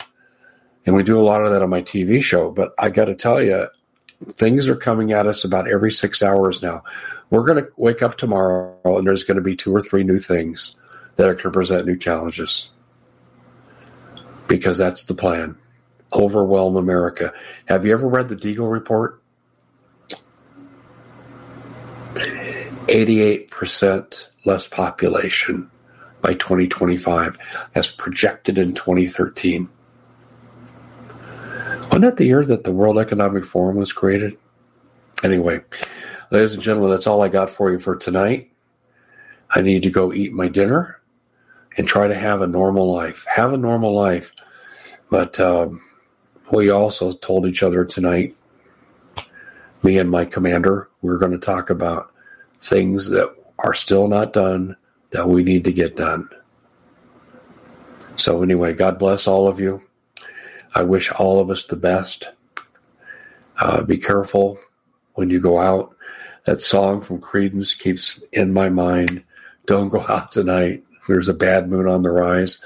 And 0.86 0.94
we 0.94 1.04
do 1.04 1.18
a 1.18 1.24
lot 1.24 1.46
of 1.46 1.52
that 1.52 1.62
on 1.62 1.70
my 1.70 1.84
TV 1.84 2.22
show. 2.22 2.52
But 2.52 2.74
I 2.78 2.90
got 2.90 3.06
to 3.06 3.16
tell 3.16 3.42
you, 3.42 3.70
things 4.34 4.68
are 4.68 4.76
coming 4.76 5.12
at 5.12 5.28
us 5.28 5.44
about 5.44 5.70
every 5.70 5.92
six 5.92 6.22
hours 6.22 6.62
now. 6.62 6.84
We're 7.30 7.46
going 7.46 7.64
to 7.64 7.72
wake 7.78 8.02
up 8.02 8.18
tomorrow 8.18 8.78
and 8.84 9.06
there's 9.06 9.24
going 9.24 9.38
to 9.38 9.44
be 9.44 9.56
two 9.56 9.76
or 9.76 9.82
three 9.82 10.04
new 10.04 10.20
things 10.20 10.76
that 11.16 11.28
are 11.28 11.34
going 11.34 11.44
to 11.44 11.52
present 11.52 11.86
new 11.86 11.98
challenges 11.98 12.70
because 14.48 14.78
that's 14.78 15.04
the 15.04 15.14
plan. 15.14 15.58
Overwhelm 16.14 16.76
America. 16.76 17.34
Have 17.66 17.86
you 17.86 17.94
ever 17.94 18.08
read 18.08 18.30
the 18.30 18.36
Deagle 18.36 18.72
report? 18.72 19.22
88% 22.14 24.30
less 24.46 24.68
population 24.68 25.70
by 26.22 26.34
2025 26.34 27.38
as 27.76 27.92
projected 27.92 28.58
in 28.58 28.74
2013. 28.74 29.70
Wasn't 31.96 32.12
that 32.12 32.18
the 32.18 32.28
year 32.28 32.44
that 32.44 32.66
the 32.66 32.74
World 32.74 32.98
Economic 32.98 33.46
Forum 33.46 33.78
was 33.78 33.94
created? 33.94 34.38
Anyway, 35.24 35.62
ladies 36.30 36.54
and 36.54 36.62
gentlemen, 36.62 36.90
that's 36.90 37.08
all 37.08 37.22
I 37.22 37.30
got 37.30 37.50
for 37.50 37.72
you 37.72 37.80
for 37.80 37.96
tonight. 37.96 38.52
I 39.50 39.62
need 39.62 39.84
to 39.84 39.90
go 39.90 40.12
eat 40.12 40.34
my 40.34 40.50
dinner 40.50 41.00
and 41.78 41.88
try 41.88 42.10
to 42.10 42.14
have 42.14 42.42
a 42.42 42.48
normal 42.48 42.94
life. 42.94 43.26
Have 43.34 43.54
a 43.54 43.58
normal 43.58 43.96
life. 43.96 44.34
But 45.10 45.40
um, 45.40 45.84
we 46.52 46.70
also 46.70 47.14
told 47.14 47.48
each 47.48 47.64
other 47.64 47.86
tonight, 47.86 48.34
me 49.82 49.98
and 49.98 50.12
my 50.12 50.26
commander, 50.26 50.90
we're 51.02 51.18
going 51.18 51.32
to 51.32 51.38
talk 51.38 51.70
about 51.70 52.12
things 52.60 53.08
that 53.08 53.34
are 53.60 53.74
still 53.74 54.10
not 54.10 54.34
done 54.34 54.76
that 55.12 55.30
we 55.30 55.46
need 55.46 55.64
to 55.64 55.72
get 55.72 55.96
done. 55.96 56.30
So, 58.18 58.44
anyway, 58.44 58.74
God 58.74 59.00
bless 59.00 59.28
all 59.28 59.48
of 59.48 59.62
you. 59.62 59.82
I 60.76 60.84
wish 60.84 61.10
all 61.10 61.40
of 61.40 61.50
us 61.50 61.64
the 61.64 61.78
best. 61.78 62.30
Uh, 63.58 63.84
be 63.84 63.98
careful 63.98 64.60
when 65.14 65.30
you 65.30 65.40
go 65.40 65.58
out. 65.58 65.96
That 66.44 66.60
song 66.60 67.00
from 67.00 67.22
Creedence 67.22 67.80
keeps 67.80 68.22
in 68.34 68.54
my 68.54 68.70
mind. 68.70 69.24
Don't 69.66 69.88
go 69.88 70.06
out 70.08 70.34
tonight. 70.34 70.84
There's 71.08 71.30
a 71.30 71.34
bad 71.34 71.70
moon 71.70 71.88
on 71.88 72.04
the 72.04 72.12
rise. 72.12 72.60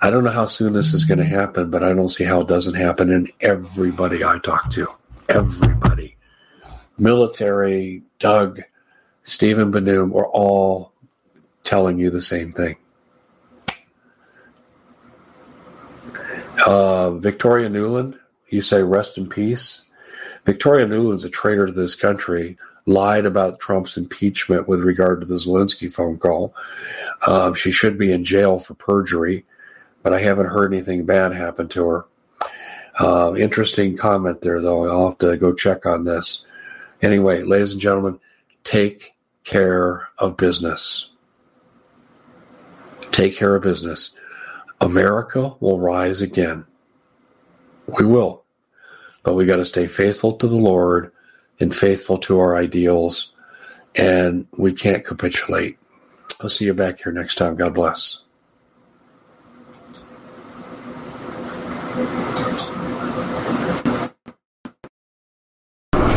I 0.00 0.10
don't 0.10 0.22
know 0.24 0.30
how 0.30 0.46
soon 0.46 0.72
this 0.72 0.94
is 0.94 1.04
going 1.04 1.18
to 1.18 1.24
happen, 1.24 1.68
but 1.68 1.82
I 1.82 1.94
don't 1.94 2.10
see 2.10 2.24
how 2.24 2.42
it 2.42 2.48
doesn't 2.48 2.74
happen 2.74 3.10
in 3.10 3.28
everybody 3.40 4.22
I 4.22 4.38
talk 4.38 4.70
to. 4.72 4.86
Everybody. 5.28 6.16
Military, 6.96 8.02
Doug, 8.20 8.60
Stephen 9.24 9.72
Ben-Nun 9.72 10.12
are 10.12 10.28
all 10.28 10.92
telling 11.64 11.98
you 11.98 12.10
the 12.10 12.22
same 12.22 12.52
thing. 12.52 12.76
Uh, 16.66 17.12
Victoria 17.12 17.68
Nuland, 17.68 18.18
you 18.48 18.60
say 18.60 18.82
rest 18.82 19.16
in 19.16 19.28
peace. 19.28 19.82
Victoria 20.44 20.84
Nuland's 20.84 21.24
a 21.24 21.30
traitor 21.30 21.66
to 21.66 21.72
this 21.72 21.94
country, 21.94 22.58
lied 22.86 23.24
about 23.24 23.60
Trump's 23.60 23.96
impeachment 23.96 24.66
with 24.66 24.80
regard 24.80 25.20
to 25.20 25.26
the 25.26 25.36
Zelensky 25.36 25.90
phone 25.90 26.18
call. 26.18 26.54
Um, 27.26 27.54
she 27.54 27.70
should 27.70 27.96
be 27.96 28.10
in 28.10 28.24
jail 28.24 28.58
for 28.58 28.74
perjury, 28.74 29.44
but 30.02 30.12
I 30.12 30.20
haven't 30.20 30.46
heard 30.46 30.74
anything 30.74 31.06
bad 31.06 31.32
happen 31.32 31.68
to 31.68 31.88
her. 31.88 32.04
Uh, 32.98 33.34
interesting 33.36 33.96
comment 33.96 34.40
there, 34.40 34.60
though. 34.60 34.88
I'll 34.90 35.10
have 35.10 35.18
to 35.18 35.36
go 35.36 35.54
check 35.54 35.86
on 35.86 36.04
this. 36.04 36.46
Anyway, 37.00 37.42
ladies 37.42 37.72
and 37.72 37.80
gentlemen, 37.80 38.18
take 38.64 39.14
care 39.44 40.08
of 40.18 40.36
business. 40.36 41.10
Take 43.12 43.36
care 43.36 43.54
of 43.54 43.62
business. 43.62 44.14
America 44.80 45.54
will 45.60 45.80
rise 45.80 46.20
again. 46.20 46.66
We 47.98 48.04
will. 48.04 48.44
But 49.22 49.34
we 49.34 49.46
got 49.46 49.56
to 49.56 49.64
stay 49.64 49.86
faithful 49.86 50.32
to 50.34 50.46
the 50.46 50.56
Lord 50.56 51.12
and 51.58 51.74
faithful 51.74 52.18
to 52.18 52.38
our 52.38 52.56
ideals, 52.56 53.32
and 53.96 54.46
we 54.58 54.72
can't 54.72 55.04
capitulate. 55.04 55.78
I'll 56.40 56.48
see 56.50 56.66
you 56.66 56.74
back 56.74 57.00
here 57.02 57.12
next 57.12 57.36
time. 57.36 57.56
God 57.56 57.74
bless. 57.74 58.25